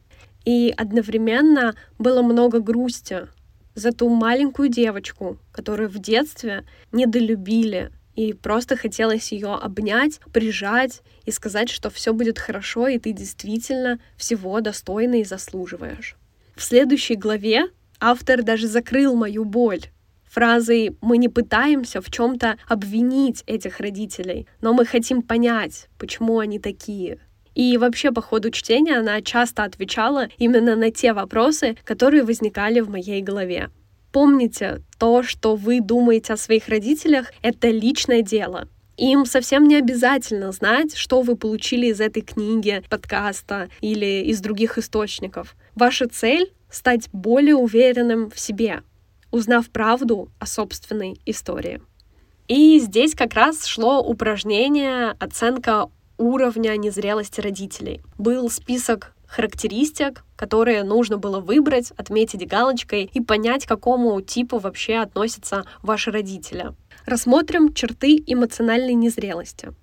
И 0.43 0.73
одновременно 0.75 1.75
было 1.99 2.23
много 2.23 2.59
грусти 2.59 3.27
за 3.75 3.91
ту 3.91 4.09
маленькую 4.09 4.69
девочку, 4.69 5.37
которую 5.51 5.89
в 5.89 5.99
детстве 5.99 6.65
недолюбили, 6.91 7.91
и 8.15 8.34
просто 8.34 8.75
хотелось 8.75 9.32
ее 9.32 9.53
обнять, 9.53 10.20
прижать 10.34 11.01
и 11.25 11.32
сказать, 11.32 11.70
что 11.70 11.89
все 11.89 12.13
будет 12.13 12.39
хорошо, 12.39 12.88
и 12.88 13.00
ты 13.00 13.12
действительно 13.12 14.00
всего 14.18 14.60
достойна 14.62 15.22
и 15.22 15.24
заслуживаешь. 15.24 16.15
В 16.56 16.63
следующей 16.63 17.15
главе 17.15 17.68
автор 18.00 18.44
даже 18.44 18.68
закрыл 18.68 19.15
мою 19.15 19.46
боль 19.46 19.86
фразой 20.32 20.96
«мы 21.01 21.18
не 21.18 21.27
пытаемся 21.27 22.01
в 22.01 22.10
чем-то 22.10 22.58
обвинить 22.68 23.44
этих 23.48 23.80
родителей, 23.80 24.48
но 24.62 24.74
мы 24.74 24.86
хотим 24.86 25.22
понять, 25.22 25.89
почему 25.98 26.39
они 26.39 26.60
такие». 26.60 27.20
И 27.53 27.77
вообще 27.77 28.12
по 28.12 28.22
ходу 28.22 28.50
чтения 28.50 28.98
она 28.98 29.22
часто 29.22 29.65
отвечала 29.65 30.30
именно 30.38 30.77
на 30.77 30.89
те 30.89 31.12
вопросы, 31.12 31.75
которые 31.84 32.24
возникали 32.24 32.80
в 32.80 32.89
моей 32.89 33.22
голове. 33.22 33.70
Помните, 34.12 34.82
то, 35.00 35.24
что 35.24 35.56
вы 35.56 35.80
думаете 35.80 36.34
о 36.34 36.38
своих 36.38 36.68
родителях, 36.68 37.32
это 37.41 37.70
личное 37.70 38.22
дело. 38.22 38.68
Им 38.98 39.25
совсем 39.25 39.68
не 39.68 39.77
обязательно 39.77 40.51
знать, 40.51 40.96
что 40.96 41.22
вы 41.22 41.36
получили 41.36 41.88
из 41.88 42.01
этой 42.01 42.22
книги, 42.22 42.84
подкаста 42.89 43.70
или 43.80 44.25
из 44.25 44.41
других 44.41 44.77
источников. 44.77 45.56
Ваша 45.75 46.08
цель— 46.08 46.51
стать 46.70 47.10
более 47.12 47.56
уверенным 47.56 48.30
в 48.30 48.39
себе, 48.39 48.84
узнав 49.32 49.70
правду 49.70 50.30
о 50.39 50.46
собственной 50.46 51.20
истории. 51.25 51.82
И 52.48 52.80
здесь 52.80 53.15
как 53.15 53.34
раз 53.34 53.65
шло 53.65 54.01
упражнение 54.01 55.15
оценка 55.20 55.89
уровня 56.18 56.75
незрелости 56.75 57.39
родителей. 57.39 58.01
Был 58.18 58.50
список 58.50 59.15
характеристик, 59.31 60.25
которые 60.35 60.83
нужно 60.83 61.17
было 61.17 61.39
выбрать, 61.39 61.91
отметить 61.91 62.45
галочкой 62.47 63.09
и 63.13 63.21
понять, 63.21 63.65
к 63.65 63.69
какому 63.69 64.19
типу 64.21 64.57
вообще 64.57 64.95
относятся 64.95 65.65
ваши 65.81 66.11
родители. 66.11 66.75
Рассмотрим 67.05 67.73
черты 67.73 68.21
эмоциональной 68.27 68.93
незрелости. 68.93 69.73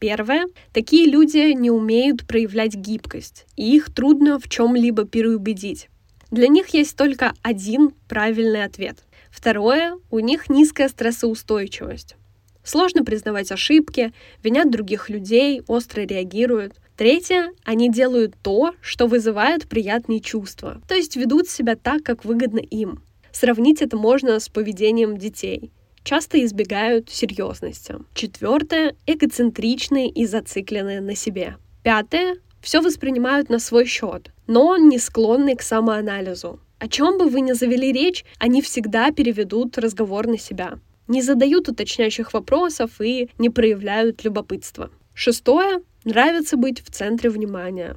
Первое. 0.00 0.46
Такие 0.72 1.06
люди 1.06 1.52
не 1.52 1.70
умеют 1.70 2.26
проявлять 2.26 2.74
гибкость, 2.74 3.46
и 3.56 3.76
их 3.76 3.94
трудно 3.94 4.38
в 4.38 4.48
чем-либо 4.48 5.04
переубедить. 5.04 5.88
Для 6.30 6.48
них 6.48 6.68
есть 6.68 6.96
только 6.96 7.32
один 7.42 7.92
правильный 8.08 8.64
ответ. 8.64 8.98
Второе. 9.30 9.96
У 10.10 10.18
них 10.18 10.50
низкая 10.50 10.88
стрессоустойчивость. 10.88 12.16
Сложно 12.64 13.04
признавать 13.04 13.50
ошибки, 13.50 14.12
винят 14.42 14.70
других 14.70 15.08
людей, 15.08 15.62
остро 15.68 16.02
реагируют. 16.02 16.74
Третье, 16.98 17.52
они 17.64 17.88
делают 17.88 18.34
то, 18.42 18.74
что 18.80 19.06
вызывает 19.06 19.68
приятные 19.68 20.18
чувства, 20.18 20.82
то 20.88 20.96
есть 20.96 21.14
ведут 21.14 21.48
себя 21.48 21.76
так, 21.76 22.02
как 22.02 22.24
выгодно 22.24 22.58
им. 22.58 23.04
Сравнить 23.30 23.80
это 23.80 23.96
можно 23.96 24.40
с 24.40 24.48
поведением 24.48 25.16
детей. 25.16 25.70
Часто 26.02 26.44
избегают 26.44 27.08
серьезности. 27.08 27.94
Четвертое, 28.14 28.96
эгоцентричные 29.06 30.08
и 30.08 30.26
зацикленные 30.26 31.00
на 31.00 31.14
себе. 31.14 31.56
Пятое, 31.84 32.38
все 32.60 32.80
воспринимают 32.80 33.48
на 33.48 33.60
свой 33.60 33.84
счет, 33.86 34.32
но 34.48 34.76
не 34.76 34.98
склонны 34.98 35.54
к 35.54 35.62
самоанализу. 35.62 36.58
О 36.80 36.88
чем 36.88 37.16
бы 37.16 37.28
вы 37.28 37.42
ни 37.42 37.52
завели 37.52 37.92
речь, 37.92 38.24
они 38.40 38.60
всегда 38.60 39.12
переведут 39.12 39.78
разговор 39.78 40.26
на 40.26 40.36
себя 40.36 40.80
не 41.08 41.22
задают 41.22 41.68
уточняющих 41.68 42.34
вопросов 42.34 43.00
и 43.00 43.30
не 43.38 43.48
проявляют 43.48 44.24
любопытства. 44.24 44.90
Шестое. 45.14 45.80
Нравится 46.04 46.56
быть 46.56 46.80
в 46.80 46.90
центре 46.90 47.30
внимания. 47.30 47.96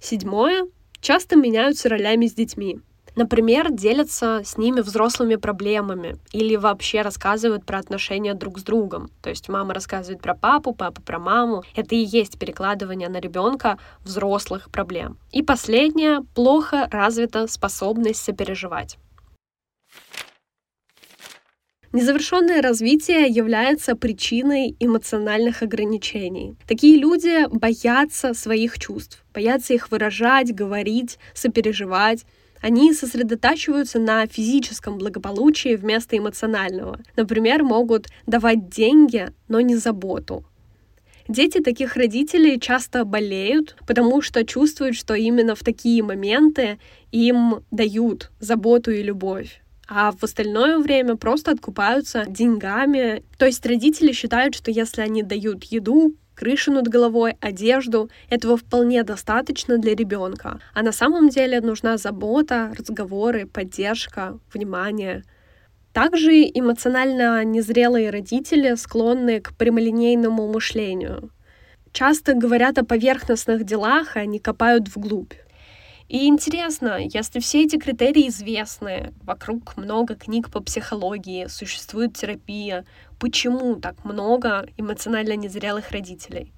Седьмое. 0.00 0.66
Часто 1.00 1.36
меняются 1.36 1.88
ролями 1.88 2.26
с 2.26 2.34
детьми. 2.34 2.80
Например, 3.16 3.70
делятся 3.70 4.42
с 4.44 4.56
ними 4.56 4.80
взрослыми 4.80 5.36
проблемами 5.36 6.16
или 6.32 6.56
вообще 6.56 7.02
рассказывают 7.02 7.66
про 7.66 7.78
отношения 7.78 8.34
друг 8.34 8.58
с 8.58 8.62
другом. 8.62 9.10
То 9.22 9.30
есть 9.30 9.48
мама 9.48 9.74
рассказывает 9.74 10.22
про 10.22 10.34
папу, 10.34 10.74
папа 10.74 11.02
про 11.02 11.18
маму. 11.18 11.64
Это 11.74 11.94
и 11.94 12.04
есть 12.04 12.38
перекладывание 12.38 13.08
на 13.08 13.20
ребенка 13.20 13.78
взрослых 14.04 14.70
проблем. 14.70 15.18
И 15.32 15.42
последнее, 15.42 16.20
плохо 16.34 16.88
развита 16.90 17.46
способность 17.46 18.22
сопереживать. 18.22 18.96
Незавершенное 21.92 22.62
развитие 22.62 23.26
является 23.26 23.96
причиной 23.96 24.76
эмоциональных 24.78 25.62
ограничений. 25.62 26.54
Такие 26.68 26.96
люди 26.96 27.48
боятся 27.48 28.32
своих 28.32 28.78
чувств, 28.78 29.24
боятся 29.34 29.74
их 29.74 29.90
выражать, 29.90 30.54
говорить, 30.54 31.18
сопереживать. 31.34 32.26
Они 32.62 32.94
сосредотачиваются 32.94 33.98
на 33.98 34.24
физическом 34.28 34.98
благополучии 34.98 35.74
вместо 35.74 36.16
эмоционального. 36.16 37.00
Например, 37.16 37.64
могут 37.64 38.06
давать 38.24 38.68
деньги, 38.68 39.32
но 39.48 39.60
не 39.60 39.74
заботу. 39.74 40.44
Дети 41.26 41.58
таких 41.58 41.96
родителей 41.96 42.60
часто 42.60 43.04
болеют, 43.04 43.76
потому 43.88 44.22
что 44.22 44.44
чувствуют, 44.44 44.94
что 44.94 45.14
именно 45.14 45.56
в 45.56 45.64
такие 45.64 46.04
моменты 46.04 46.78
им 47.10 47.64
дают 47.72 48.30
заботу 48.38 48.92
и 48.92 49.02
любовь 49.02 49.60
а 49.90 50.12
в 50.12 50.22
остальное 50.22 50.78
время 50.78 51.16
просто 51.16 51.50
откупаются 51.50 52.24
деньгами. 52.26 53.24
То 53.38 53.46
есть 53.46 53.66
родители 53.66 54.12
считают, 54.12 54.54
что 54.54 54.70
если 54.70 55.02
они 55.02 55.24
дают 55.24 55.64
еду, 55.64 56.14
крышу 56.36 56.72
над 56.72 56.86
головой, 56.86 57.36
одежду. 57.40 58.08
Этого 58.30 58.56
вполне 58.56 59.02
достаточно 59.02 59.78
для 59.78 59.96
ребенка. 59.96 60.60
А 60.74 60.82
на 60.82 60.92
самом 60.92 61.28
деле 61.28 61.60
нужна 61.60 61.98
забота, 61.98 62.72
разговоры, 62.78 63.46
поддержка, 63.46 64.38
внимание. 64.54 65.24
Также 65.92 66.44
эмоционально 66.44 67.44
незрелые 67.44 68.10
родители 68.10 68.76
склонны 68.76 69.40
к 69.40 69.56
прямолинейному 69.56 70.46
мышлению. 70.46 71.30
Часто 71.92 72.34
говорят 72.34 72.78
о 72.78 72.84
поверхностных 72.84 73.64
делах, 73.64 74.16
а 74.16 74.24
не 74.24 74.38
копают 74.38 74.88
вглубь. 74.94 75.34
И 76.10 76.26
интересно, 76.26 76.98
если 76.98 77.38
все 77.38 77.62
эти 77.62 77.78
критерии 77.78 78.26
известны, 78.26 79.14
вокруг 79.22 79.76
много 79.76 80.16
книг 80.16 80.50
по 80.50 80.60
психологии, 80.60 81.46
существует 81.46 82.16
терапия, 82.16 82.84
почему 83.20 83.76
так 83.76 84.04
много 84.04 84.66
эмоционально 84.76 85.36
незрелых 85.36 85.92
родителей? 85.92 86.52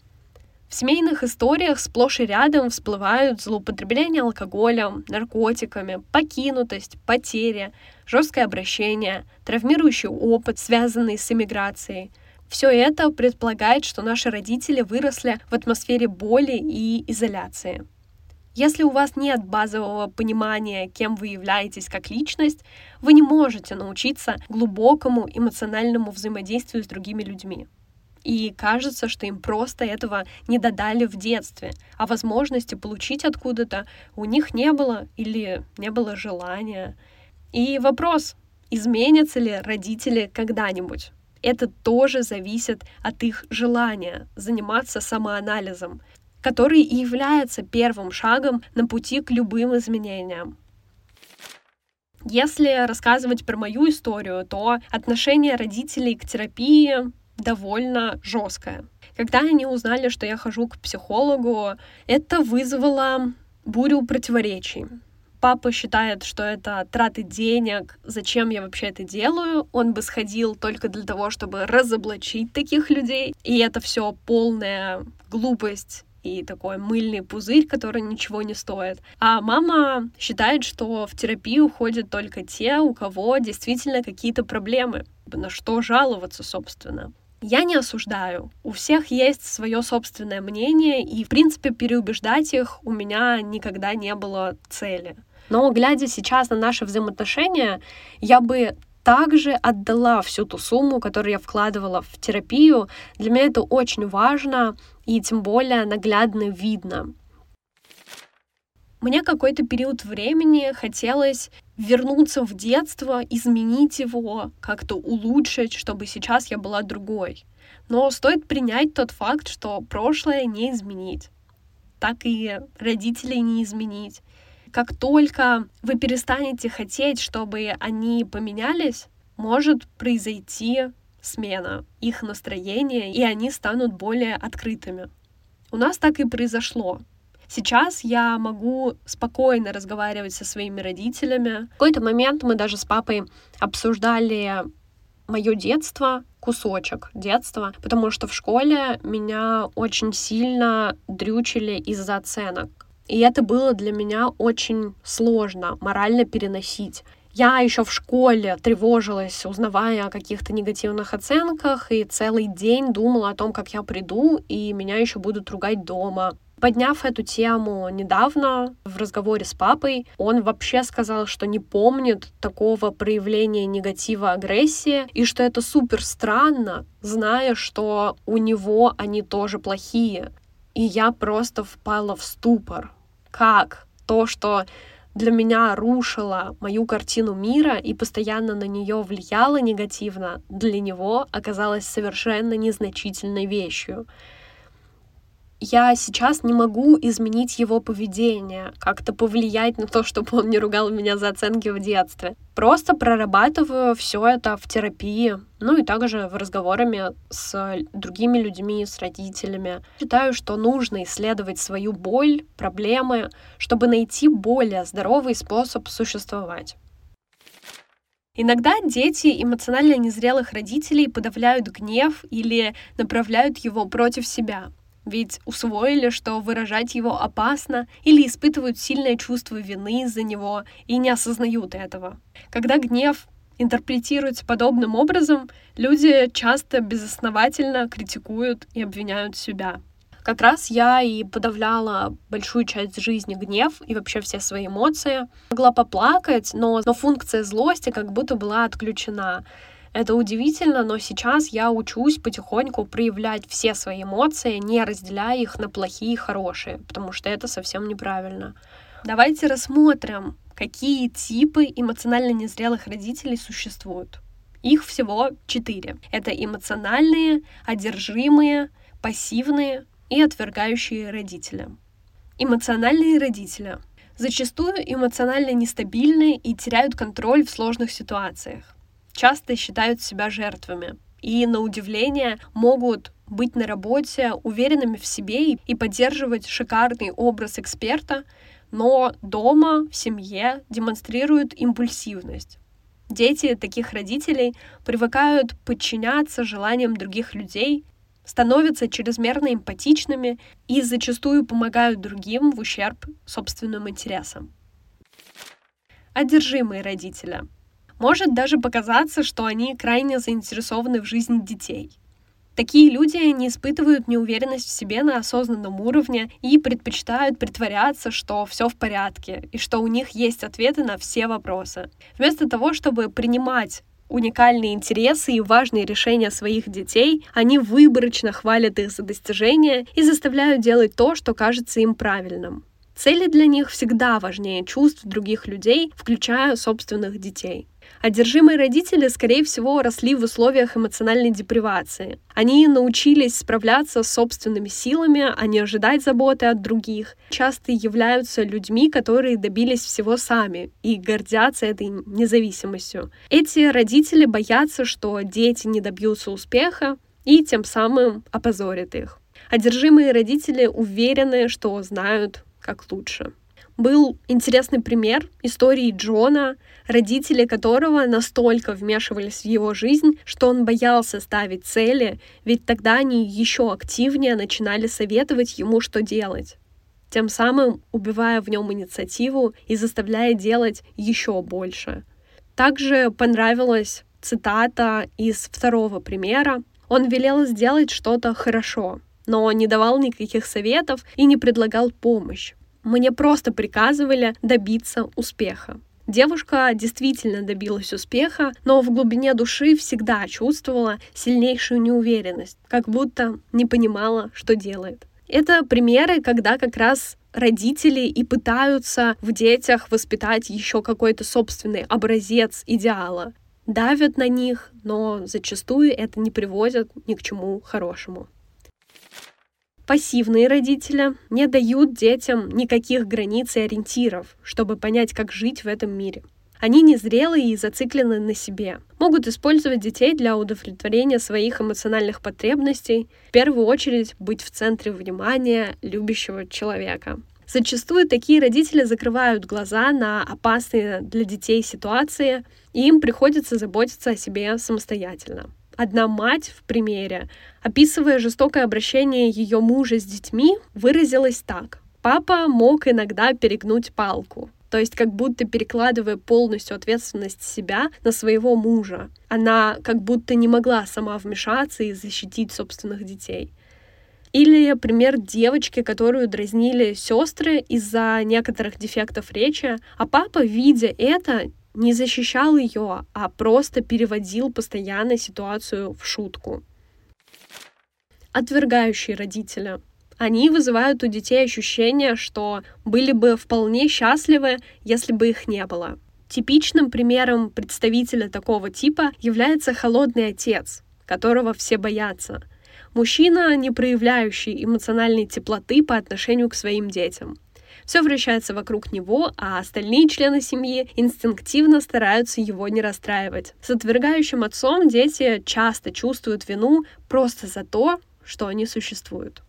В 0.71 0.75
семейных 0.75 1.23
историях 1.23 1.81
сплошь 1.81 2.21
и 2.21 2.25
рядом 2.25 2.71
всплывают 2.71 3.43
злоупотребление 3.43 4.23
алкоголем, 4.23 5.05
наркотиками, 5.07 6.03
покинутость, 6.13 6.97
потеря, 7.05 7.75
жесткое 8.07 8.47
обращение, 8.47 9.27
травмирующий 9.45 10.09
опыт, 10.09 10.59
связанный 10.59 11.19
с 11.19 11.31
эмиграцией. 11.31 12.11
Все 12.49 12.71
это 12.71 13.11
предполагает, 13.11 13.85
что 13.85 14.01
наши 14.01 14.31
родители 14.31 14.81
выросли 14.81 15.39
в 15.51 15.53
атмосфере 15.53 16.09
боли 16.09 16.57
и 16.57 17.05
изоляции. 17.07 17.85
Если 18.55 18.83
у 18.83 18.91
вас 18.91 19.17
нет 19.17 19.45
базового 19.45 20.09
понимания, 20.09 20.89
кем 20.89 21.15
вы 21.15 21.29
являетесь 21.29 21.89
как 21.89 22.11
личность, 22.11 22.65
вы 23.01 23.15
не 23.15 23.23
можете 23.23 23.75
научиться 23.75 24.37
глубокому 24.51 25.27
эмоциональному 25.33 26.11
взаимодействию 26.11 26.85
с 26.85 26.87
другими 26.87 27.23
людьми. 27.23 27.67
И 28.25 28.53
кажется, 28.57 29.09
что 29.09 29.27
им 29.27 29.41
просто 29.41 29.85
этого 29.85 30.25
не 30.49 30.59
додали 30.59 31.07
в 31.07 31.17
детстве, 31.17 31.73
а 31.97 32.07
возможности 32.07 32.75
получить 32.75 33.25
откуда-то 33.25 33.87
у 34.17 34.27
них 34.27 34.55
не 34.55 34.73
было 34.73 35.09
или 35.17 35.65
не 35.79 35.91
было 35.91 36.15
желания. 36.15 36.97
И 37.53 37.79
вопрос, 37.79 38.37
изменятся 38.71 39.41
ли 39.41 39.61
родители 39.63 40.31
когда-нибудь? 40.33 41.13
Это 41.43 41.67
тоже 41.67 42.23
зависит 42.23 42.85
от 43.03 43.23
их 43.25 43.45
желания 43.51 44.29
заниматься 44.37 45.01
самоанализом, 45.01 46.01
который 46.43 46.83
и 46.83 46.97
является 46.97 47.63
первым 47.63 48.11
шагом 48.11 48.63
на 48.75 48.87
пути 48.87 49.23
к 49.23 49.31
любым 49.31 49.77
изменениям. 49.77 50.59
Если 52.25 52.87
рассказывать 52.87 53.45
про 53.45 53.57
мою 53.57 53.89
историю, 53.89 54.47
то 54.47 54.79
отношение 54.91 55.57
родителей 55.57 56.15
к 56.15 56.25
терапии 56.25 57.11
довольно 57.37 58.21
жесткое. 58.23 58.85
Когда 59.17 59.41
они 59.41 59.67
узнали, 59.67 60.09
что 60.09 60.27
я 60.27 60.37
хожу 60.37 60.69
к 60.69 60.79
психологу, 60.79 61.73
это 62.07 62.41
вызвало 62.41 63.33
бурю 63.65 64.07
противоречий. 64.07 64.87
Папа 65.41 65.73
считает, 65.73 66.23
что 66.23 66.45
это 66.45 66.87
траты 66.93 67.25
денег, 67.25 67.99
зачем 68.05 68.51
я 68.51 68.63
вообще 68.63 68.87
это 68.87 69.03
делаю. 69.03 69.69
Он 69.73 69.93
бы 69.93 70.01
сходил 70.01 70.55
только 70.55 70.89
для 70.89 71.03
того, 71.03 71.31
чтобы 71.31 71.67
разоблачить 71.67 72.53
таких 72.53 72.91
людей. 72.91 73.35
И 73.43 73.59
это 73.59 73.81
все 73.81 74.17
полная 74.25 75.05
глупость 75.29 76.05
и 76.23 76.45
такой 76.45 76.79
мыльный 76.79 77.23
пузырь, 77.23 77.67
который 77.67 78.03
ничего 78.03 78.43
не 78.43 78.55
стоит. 78.55 79.01
А 79.19 79.41
мама 79.41 80.11
считает, 80.19 80.65
что 80.65 81.07
в 81.07 81.17
терапию 81.17 81.69
ходят 81.69 82.11
только 82.11 82.45
те, 82.45 82.79
у 82.79 82.95
кого 82.95 83.39
действительно 83.39 84.03
какие-то 84.03 84.45
проблемы. 84.45 85.05
На 85.27 85.49
что 85.49 85.81
жаловаться, 85.83 86.43
собственно. 86.43 87.13
Я 87.41 87.65
не 87.65 87.75
осуждаю. 87.75 88.53
У 88.63 88.71
всех 88.71 89.11
есть 89.11 89.45
свое 89.45 89.83
собственное 89.83 90.41
мнение, 90.41 91.03
и, 91.03 91.25
в 91.25 91.29
принципе, 91.29 91.71
переубеждать 91.71 92.55
их 92.55 92.79
у 92.85 92.93
меня 92.93 93.41
никогда 93.41 93.95
не 93.95 94.15
было 94.15 94.57
цели. 94.69 95.17
Но, 95.49 95.71
глядя 95.73 96.07
сейчас 96.07 96.51
на 96.51 96.57
наши 96.57 96.85
взаимоотношения, 96.85 97.81
я 98.21 98.41
бы 98.41 98.77
также 99.03 99.53
отдала 99.53 100.23
всю 100.23 100.45
ту 100.45 100.59
сумму, 100.59 101.01
которую 101.01 101.33
я 101.33 101.39
вкладывала 101.39 102.03
в 102.03 102.19
терапию. 102.21 102.89
Для 103.17 103.31
меня 103.31 103.47
это 103.47 103.63
очень 103.63 104.07
важно 104.07 104.77
и 105.07 105.21
тем 105.21 105.43
более 105.43 105.85
наглядно 105.85 106.49
видно. 106.49 107.15
Мне 109.01 109.23
какой-то 109.23 109.67
период 109.67 110.05
времени 110.05 110.73
хотелось 110.73 111.51
вернуться 111.77 112.45
в 112.45 112.55
детство, 112.55 113.21
изменить 113.29 113.99
его, 113.99 114.53
как-то 114.61 114.95
улучшить, 114.95 115.73
чтобы 115.73 116.07
сейчас 116.07 116.53
я 116.53 116.59
была 116.59 116.83
другой. 116.83 117.45
Но 117.89 118.09
стоит 118.13 118.47
принять 118.47 118.95
тот 118.95 119.11
факт, 119.11 119.49
что 119.49 119.81
прошлое 119.81 120.45
не 120.45 120.71
изменить. 120.71 121.31
Так 121.99 122.25
и 122.25 122.61
родителей 122.79 123.41
не 123.41 123.65
изменить. 123.65 124.23
Как 124.71 124.97
только 124.97 125.69
вы 125.83 125.99
перестанете 125.99 126.71
хотеть, 126.71 127.21
чтобы 127.21 127.75
они 127.81 128.25
поменялись, 128.25 129.09
может 129.37 129.89
произойти 129.99 130.93
смена 131.23 131.87
их 132.01 132.23
настроения, 132.23 133.13
и 133.13 133.23
они 133.23 133.51
станут 133.51 133.95
более 133.95 134.35
открытыми. 134.35 135.09
У 135.71 135.77
нас 135.79 135.97
так 135.97 136.21
и 136.21 136.29
произошло. 136.29 137.01
Сейчас 137.49 138.03
я 138.05 138.39
могу 138.39 138.95
спокойно 139.07 139.73
разговаривать 139.73 140.35
со 140.35 140.45
своими 140.45 140.81
родителями. 140.81 141.67
В 141.67 141.73
какой-то 141.73 142.03
момент 142.03 142.43
мы 142.43 142.55
даже 142.55 142.77
с 142.77 142.85
папой 142.85 143.25
обсуждали 143.59 144.65
мое 145.29 145.55
детство, 145.55 146.25
кусочек 146.41 147.11
детства, 147.15 147.73
потому 147.83 148.11
что 148.11 148.27
в 148.27 148.35
школе 148.35 148.99
меня 149.03 149.69
очень 149.75 150.13
сильно 150.13 150.97
дрючили 151.09 151.73
из-за 151.73 152.17
оценок. 152.17 152.71
И 153.07 153.21
это 153.21 153.43
было 153.43 153.75
для 153.75 153.93
меня 153.93 154.29
очень 154.39 154.95
сложно 155.05 155.77
морально 155.81 156.25
переносить. 156.25 157.05
Я 157.35 157.61
еще 157.61 157.83
в 157.83 157.93
школе 157.93 158.57
тревожилась, 158.63 159.47
узнавая 159.47 160.05
о 160.05 160.11
каких-то 160.11 160.53
негативных 160.53 161.15
оценках, 161.15 161.91
и 161.91 162.05
целый 162.05 162.47
день 162.47 162.93
думала 162.93 163.31
о 163.31 163.35
том, 163.35 163.55
как 163.55 163.73
я 163.73 163.83
приду, 163.83 164.39
и 164.49 164.73
меня 164.75 164.97
еще 164.97 165.19
будут 165.19 165.49
ругать 165.51 165.83
дома. 165.85 166.37
Подняв 166.61 167.05
эту 167.07 167.23
тему 167.23 167.89
недавно 167.89 168.77
в 168.85 168.99
разговоре 168.99 169.47
с 169.47 169.55
папой, 169.55 170.07
он 170.19 170.43
вообще 170.43 170.85
сказал, 170.85 171.27
что 171.27 171.47
не 171.47 171.59
помнит 171.59 172.29
такого 172.39 172.91
проявления 172.91 173.65
негатива 173.65 174.33
агрессии, 174.33 175.07
и 175.15 175.25
что 175.25 175.43
это 175.43 175.63
супер 175.63 176.05
странно, 176.05 176.85
зная, 177.01 177.55
что 177.55 178.17
у 178.27 178.37
него 178.37 178.93
они 178.99 179.23
тоже 179.23 179.59
плохие. 179.59 180.33
И 180.75 180.83
я 180.83 181.13
просто 181.13 181.65
впала 181.65 182.15
в 182.15 182.23
ступор. 182.23 182.93
Как 183.31 183.89
то, 184.07 184.27
что 184.27 184.65
для 185.15 185.31
меня 185.31 185.75
рушило 185.75 186.57
мою 186.61 186.87
картину 186.87 187.35
мира 187.35 187.77
и 187.77 187.93
постоянно 187.95 188.55
на 188.55 188.65
нее 188.65 189.03
влияло 189.03 189.61
негативно, 189.61 190.43
для 190.49 190.81
него 190.81 191.27
оказалось 191.31 191.87
совершенно 191.87 192.55
незначительной 192.57 193.47
вещью. 193.47 194.07
Я 195.63 195.95
сейчас 195.95 196.43
не 196.43 196.53
могу 196.53 196.99
изменить 197.01 197.59
его 197.59 197.81
поведение, 197.81 198.73
как-то 198.81 199.13
повлиять 199.13 199.79
на 199.79 199.87
то, 199.87 200.03
чтобы 200.05 200.39
он 200.39 200.51
не 200.51 200.59
ругал 200.59 200.91
меня 200.91 201.17
за 201.17 201.29
оценки 201.29 201.69
в 201.69 201.79
детстве. 201.79 202.37
Просто 202.55 202.95
прорабатываю 202.95 203.95
все 203.95 204.27
это 204.27 204.57
в 204.57 204.69
терапии, 204.69 205.39
ну 205.61 205.79
и 205.79 205.85
также 205.85 206.29
в 206.29 206.37
разговорами 206.37 207.15
с 207.31 207.77
другими 207.93 208.39
людьми, 208.39 208.85
с 208.85 208.99
родителями. 208.99 209.83
Считаю, 210.01 210.35
что 210.35 210.57
нужно 210.57 211.05
исследовать 211.05 211.59
свою 211.59 211.93
боль, 211.93 212.45
проблемы, 212.57 213.31
чтобы 213.57 213.87
найти 213.87 214.29
более 214.29 214.85
здоровый 214.85 215.35
способ 215.35 215.89
существовать. 215.89 216.77
Иногда 218.35 218.73
дети 218.83 219.43
эмоционально 219.43 219.99
незрелых 219.99 220.53
родителей 220.53 221.07
подавляют 221.07 221.69
гнев 221.69 222.25
или 222.31 222.75
направляют 222.97 223.59
его 223.59 223.85
против 223.85 224.27
себя, 224.27 224.73
ведь 225.05 225.41
усвоили, 225.45 226.11
что 226.11 226.41
выражать 226.41 226.95
его 226.95 227.21
опасно 227.21 227.87
или 228.05 228.27
испытывают 228.27 228.79
сильное 228.79 229.17
чувство 229.17 229.57
вины 229.57 230.05
из-за 230.05 230.23
него 230.23 230.65
и 230.87 230.99
не 230.99 231.11
осознают 231.11 231.75
этого. 231.75 232.19
Когда 232.51 232.79
гнев 232.79 233.27
интерпретируется 233.59 234.45
подобным 234.45 234.95
образом, 234.95 235.49
люди 235.77 236.31
часто 236.33 236.81
безосновательно 236.81 237.89
критикуют 237.89 238.67
и 238.75 238.83
обвиняют 238.83 239.37
себя. 239.37 239.81
Как 240.23 240.41
раз 240.41 240.71
я 240.71 241.03
и 241.03 241.25
подавляла 241.25 242.17
большую 242.31 242.65
часть 242.65 243.01
жизни 243.01 243.35
гнев 243.35 243.83
и 243.87 243.95
вообще 243.95 244.21
все 244.21 244.39
свои 244.39 244.69
эмоции. 244.69 245.29
Могла 245.51 245.73
поплакать, 245.73 246.53
но, 246.55 246.81
но 246.85 246.95
функция 246.95 247.43
злости 247.43 247.91
как 247.91 248.13
будто 248.13 248.37
была 248.37 248.65
отключена. 248.65 249.45
Это 249.93 250.15
удивительно, 250.15 250.85
но 250.85 250.99
сейчас 250.99 251.49
я 251.49 251.71
учусь 251.71 252.19
потихоньку 252.19 252.87
проявлять 252.87 253.47
все 253.47 253.75
свои 253.75 254.05
эмоции, 254.05 254.57
не 254.57 254.83
разделяя 254.85 255.39
их 255.39 255.59
на 255.59 255.69
плохие 255.69 256.15
и 256.15 256.17
хорошие, 256.17 256.79
потому 256.79 257.13
что 257.13 257.29
это 257.29 257.47
совсем 257.47 257.87
неправильно. 257.89 258.55
Давайте 259.05 259.49
рассмотрим, 259.49 260.39
какие 260.55 261.09
типы 261.09 261.67
эмоционально 261.77 262.33
незрелых 262.33 262.87
родителей 262.87 263.37
существуют. 263.37 264.21
Их 264.63 264.85
всего 264.85 265.31
четыре. 265.47 265.97
Это 266.11 266.31
эмоциональные, 266.31 267.43
одержимые, 267.67 268.71
пассивные, 269.03 269.85
и 270.13 270.21
отвергающие 270.21 271.11
родителя. 271.11 271.71
Эмоциональные 272.37 273.19
родители 273.19 273.79
зачастую 274.19 274.75
эмоционально 274.85 275.55
нестабильны 275.55 276.37
и 276.37 276.55
теряют 276.55 276.95
контроль 276.95 277.47
в 277.47 277.51
сложных 277.51 277.91
ситуациях. 277.91 278.77
Часто 279.13 279.57
считают 279.57 280.01
себя 280.01 280.31
жертвами 280.31 280.97
и, 281.21 281.47
на 281.47 281.61
удивление, 281.61 282.39
могут 282.55 283.13
быть 283.27 283.55
на 283.55 283.67
работе 283.67 284.33
уверенными 284.43 284.97
в 284.97 285.07
себе 285.07 285.53
и 285.53 285.75
поддерживать 285.75 286.47
шикарный 286.47 287.11
образ 287.11 287.59
эксперта, 287.59 288.25
но 288.71 289.15
дома, 289.23 289.87
в 289.91 289.95
семье 289.95 290.65
демонстрируют 290.69 291.55
импульсивность. 291.55 292.59
Дети 293.09 293.55
таких 293.55 293.93
родителей 293.93 294.55
привыкают 294.85 295.55
подчиняться 295.65 296.45
желаниям 296.45 296.97
других 296.97 297.35
людей 297.35 297.85
становятся 298.25 298.89
чрезмерно 298.89 299.53
эмпатичными 299.53 300.39
и 300.69 300.83
зачастую 300.83 301.45
помогают 301.45 302.01
другим 302.01 302.51
в 302.53 302.61
ущерб 302.61 303.07
собственным 303.27 303.89
интересам. 303.89 304.53
Одержимые 306.13 306.83
родители. 306.83 307.43
Может 308.03 308.35
даже 308.35 308.59
показаться, 308.59 309.23
что 309.23 309.45
они 309.45 309.77
крайне 309.77 310.19
заинтересованы 310.19 311.01
в 311.01 311.05
жизни 311.05 311.39
детей. 311.41 311.93
Такие 312.57 312.91
люди 312.91 313.19
не 313.31 313.47
испытывают 313.47 314.09
неуверенность 314.09 314.67
в 314.67 314.73
себе 314.73 315.05
на 315.05 315.19
осознанном 315.19 315.81
уровне 315.81 316.29
и 316.41 316.59
предпочитают 316.59 317.39
притворяться, 317.39 318.11
что 318.11 318.45
все 318.45 318.69
в 318.69 318.75
порядке 318.75 319.49
и 319.53 319.57
что 319.57 319.79
у 319.79 319.87
них 319.87 320.09
есть 320.17 320.43
ответы 320.43 320.83
на 320.83 320.99
все 320.99 321.29
вопросы. 321.29 321.91
Вместо 322.19 322.49
того, 322.49 322.73
чтобы 322.73 323.09
принимать 323.09 323.85
уникальные 324.09 324.75
интересы 324.75 325.35
и 325.35 325.41
важные 325.41 325.85
решения 325.85 326.33
своих 326.33 326.69
детей, 326.69 327.25
они 327.33 327.61
выборочно 327.61 328.33
хвалят 328.33 328.81
их 328.81 328.91
за 328.91 329.05
достижения 329.05 329.87
и 329.95 330.03
заставляют 330.03 330.61
делать 330.61 330.97
то, 330.97 331.15
что 331.15 331.35
кажется 331.35 331.79
им 331.79 331.95
правильным. 331.95 332.65
Цели 332.97 333.29
для 333.29 333.47
них 333.47 333.71
всегда 333.71 334.19
важнее 334.19 334.65
чувств 334.65 335.03
других 335.05 335.47
людей, 335.47 335.93
включая 335.97 336.57
собственных 336.57 337.21
детей. 337.21 337.69
Одержимые 338.01 338.59
родители, 338.59 339.09
скорее 339.09 339.45
всего, 339.45 339.83
росли 339.83 340.15
в 340.15 340.25
условиях 340.25 340.77
эмоциональной 340.77 341.31
депривации. 341.31 342.19
Они 342.35 342.67
научились 342.67 343.37
справляться 343.37 344.03
с 344.03 344.11
собственными 344.11 344.69
силами, 344.69 345.25
а 345.37 345.47
не 345.47 345.61
ожидать 345.61 346.03
заботы 346.03 346.47
от 346.47 346.63
других. 346.63 347.17
Часто 347.31 347.71
являются 347.71 348.43
людьми, 348.43 348.91
которые 348.91 349.37
добились 349.37 349.85
всего 349.85 350.17
сами 350.17 350.71
и 350.83 350.97
гордятся 350.97 351.67
этой 351.67 351.89
независимостью. 351.89 353.13
Эти 353.31 353.71
родители 353.71 354.25
боятся, 354.25 354.85
что 354.85 355.21
дети 355.21 355.67
не 355.67 355.81
добьются 355.81 356.31
успеха 356.31 356.97
и 357.25 357.45
тем 357.45 357.65
самым 357.65 358.25
опозорят 358.33 358.95
их. 358.95 359.21
Одержимые 359.51 360.13
родители 360.13 360.67
уверены, 360.67 361.49
что 361.49 361.81
знают, 361.83 362.45
как 362.61 362.85
лучше 362.91 363.33
был 363.77 364.19
интересный 364.29 364.81
пример 364.81 365.29
истории 365.43 365.95
Джона, 365.97 366.57
родители 366.87 367.47
которого 367.47 368.07
настолько 368.07 368.73
вмешивались 368.73 369.43
в 369.43 369.45
его 369.45 369.75
жизнь, 369.75 370.19
что 370.25 370.49
он 370.49 370.65
боялся 370.65 371.21
ставить 371.21 371.65
цели, 371.65 372.21
ведь 372.45 372.65
тогда 372.67 372.95
они 372.95 373.27
еще 373.27 373.73
активнее 373.73 374.37
начинали 374.37 374.87
советовать 374.87 375.59
ему, 375.59 375.81
что 375.81 376.03
делать 376.03 376.57
тем 377.13 377.29
самым 377.29 377.83
убивая 377.93 378.41
в 378.41 378.49
нем 378.49 378.73
инициативу 378.73 379.55
и 379.67 379.77
заставляя 379.77 380.33
делать 380.33 380.83
еще 380.97 381.43
больше. 381.43 382.05
Также 382.57 383.11
понравилась 383.11 384.05
цитата 384.23 385.09
из 385.19 385.49
второго 385.53 386.01
примера. 386.01 386.63
Он 386.89 387.09
велел 387.09 387.45
сделать 387.45 387.91
что-то 387.91 388.35
хорошо, 388.35 389.01
но 389.27 389.53
не 389.53 389.67
давал 389.67 389.99
никаких 389.99 390.47
советов 390.47 391.05
и 391.17 391.27
не 391.27 391.37
предлагал 391.37 391.91
помощь. 391.91 392.55
Мне 392.85 393.13
просто 393.13 393.53
приказывали 393.53 394.35
добиться 394.43 395.09
успеха. 395.17 395.81
Девушка 396.09 396.71
действительно 396.75 397.43
добилась 397.43 397.93
успеха, 397.93 398.53
но 398.65 398.83
в 398.83 398.91
глубине 398.91 399.35
души 399.35 399.77
всегда 399.77 400.27
чувствовала 400.27 400.99
сильнейшую 401.15 401.81
неуверенность, 401.81 402.59
как 402.69 402.89
будто 402.89 403.39
не 403.53 403.67
понимала, 403.67 404.31
что 404.35 404.57
делает. 404.57 405.07
Это 405.29 405.65
примеры, 405.65 406.21
когда 406.21 406.59
как 406.59 406.77
раз 406.77 407.17
родители 407.33 408.01
и 408.01 408.25
пытаются 408.25 409.17
в 409.23 409.33
детях 409.33 409.91
воспитать 409.91 410.51
еще 410.51 410.83
какой-то 410.83 411.25
собственный 411.25 411.85
образец 411.89 412.65
идеала. 412.67 413.33
Давят 413.67 414.17
на 414.17 414.29
них, 414.29 414.71
но 414.83 415.25
зачастую 415.27 415.97
это 415.97 416.19
не 416.19 416.31
приводит 416.31 416.91
ни 417.07 417.15
к 417.15 417.23
чему 417.23 417.61
хорошему. 417.61 418.27
Пассивные 419.87 420.47
родители 420.47 421.15
не 421.29 421.49
дают 421.49 421.95
детям 421.95 422.49
никаких 422.51 423.09
границ 423.09 423.57
и 423.57 423.61
ориентиров, 423.61 424.37
чтобы 424.43 424.77
понять, 424.77 425.13
как 425.13 425.33
жить 425.33 425.65
в 425.65 425.67
этом 425.67 425.91
мире. 425.91 426.23
Они 426.61 426.81
незрелые 426.83 427.51
и 427.51 427.57
зациклены 427.57 428.21
на 428.21 428.35
себе. 428.37 428.79
Могут 429.01 429.27
использовать 429.27 429.81
детей 429.81 430.15
для 430.15 430.37
удовлетворения 430.37 431.19
своих 431.19 431.61
эмоциональных 431.61 432.21
потребностей, 432.21 433.09
в 433.31 433.33
первую 433.33 433.67
очередь 433.67 434.15
быть 434.21 434.43
в 434.43 434.51
центре 434.53 434.93
внимания 434.93 435.75
любящего 435.83 436.47
человека. 436.47 437.19
Зачастую 437.49 438.09
такие 438.09 438.41
родители 438.41 438.85
закрывают 438.85 439.45
глаза 439.45 439.91
на 439.91 440.23
опасные 440.23 441.01
для 441.01 441.25
детей 441.25 441.65
ситуации, 441.65 442.45
и 442.73 442.87
им 442.87 443.01
приходится 443.01 443.59
заботиться 443.59 444.11
о 444.11 444.17
себе 444.17 444.57
самостоятельно. 444.57 445.51
Одна 445.77 446.09
мать 446.09 446.53
в 446.55 446.63
примере, 446.65 447.29
описывая 447.63 448.19
жестокое 448.19 448.65
обращение 448.65 449.31
ее 449.31 449.61
мужа 449.61 449.99
с 449.99 450.05
детьми, 450.05 450.57
выразилась 450.75 451.43
так. 451.47 451.81
Папа 452.03 452.49
мог 452.49 452.89
иногда 452.89 453.33
перегнуть 453.33 453.93
палку, 453.93 454.51
то 454.71 454.79
есть 454.79 454.95
как 454.95 455.13
будто 455.13 455.45
перекладывая 455.45 456.17
полностью 456.17 456.75
ответственность 456.77 457.43
себя 457.43 457.91
на 458.05 458.11
своего 458.11 458.57
мужа. 458.57 459.09
Она 459.29 459.77
как 459.85 460.03
будто 460.03 460.35
не 460.35 460.49
могла 460.49 460.85
сама 460.87 461.17
вмешаться 461.19 461.85
и 461.85 461.93
защитить 461.93 462.53
собственных 462.53 463.05
детей. 463.05 463.53
Или 464.33 464.73
пример 464.73 465.19
девочки, 465.19 465.83
которую 465.83 466.27
дразнили 466.27 466.95
сестры 466.95 467.59
из-за 467.59 468.23
некоторых 468.25 468.79
дефектов 468.79 469.31
речи, 469.31 469.77
а 469.99 470.07
папа, 470.07 470.43
видя 470.43 470.93
это, 470.97 471.51
не 471.75 471.93
защищал 471.93 472.57
ее, 472.57 473.07
а 473.13 473.29
просто 473.29 473.81
переводил 473.81 474.53
постоянно 474.53 475.17
ситуацию 475.17 475.95
в 475.95 476.07
шутку. 476.07 476.63
Отвергающие 478.33 479.17
родители. 479.17 479.81
Они 480.19 480.51
вызывают 480.51 481.03
у 481.03 481.07
детей 481.07 481.45
ощущение, 481.45 482.17
что 482.17 482.63
были 482.85 483.13
бы 483.13 483.37
вполне 483.37 483.89
счастливы, 483.89 484.59
если 484.85 485.13
бы 485.13 485.29
их 485.29 485.49
не 485.49 485.67
было. 485.67 485.99
Типичным 486.29 486.91
примером 486.91 487.51
представителя 487.51 488.31
такого 488.31 488.71
типа 488.71 489.11
является 489.19 489.75
холодный 489.75 490.29
отец, 490.29 490.83
которого 491.05 491.53
все 491.53 491.77
боятся. 491.77 492.43
Мужчина, 492.95 493.55
не 493.57 493.71
проявляющий 493.71 494.65
эмоциональной 494.65 495.27
теплоты 495.27 495.83
по 495.83 495.97
отношению 495.97 496.49
к 496.49 496.55
своим 496.55 496.89
детям. 496.89 497.37
Все 497.93 498.01
вращается 498.01 498.55
вокруг 498.55 498.91
него, 498.91 499.33
а 499.37 499.59
остальные 499.59 500.09
члены 500.09 500.41
семьи 500.41 500.89
инстинктивно 500.97 501.83
стараются 501.83 502.41
его 502.41 502.67
не 502.69 502.81
расстраивать. 502.81 503.53
С 503.61 503.69
отвергающим 503.69 504.45
отцом 504.45 504.89
дети 504.89 505.43
часто 505.45 505.93
чувствуют 505.93 506.49
вину 506.49 506.85
просто 507.07 507.49
за 507.49 507.67
то, 507.67 508.01
что 508.25 508.47
они 508.47 508.65
существуют. 508.65 509.43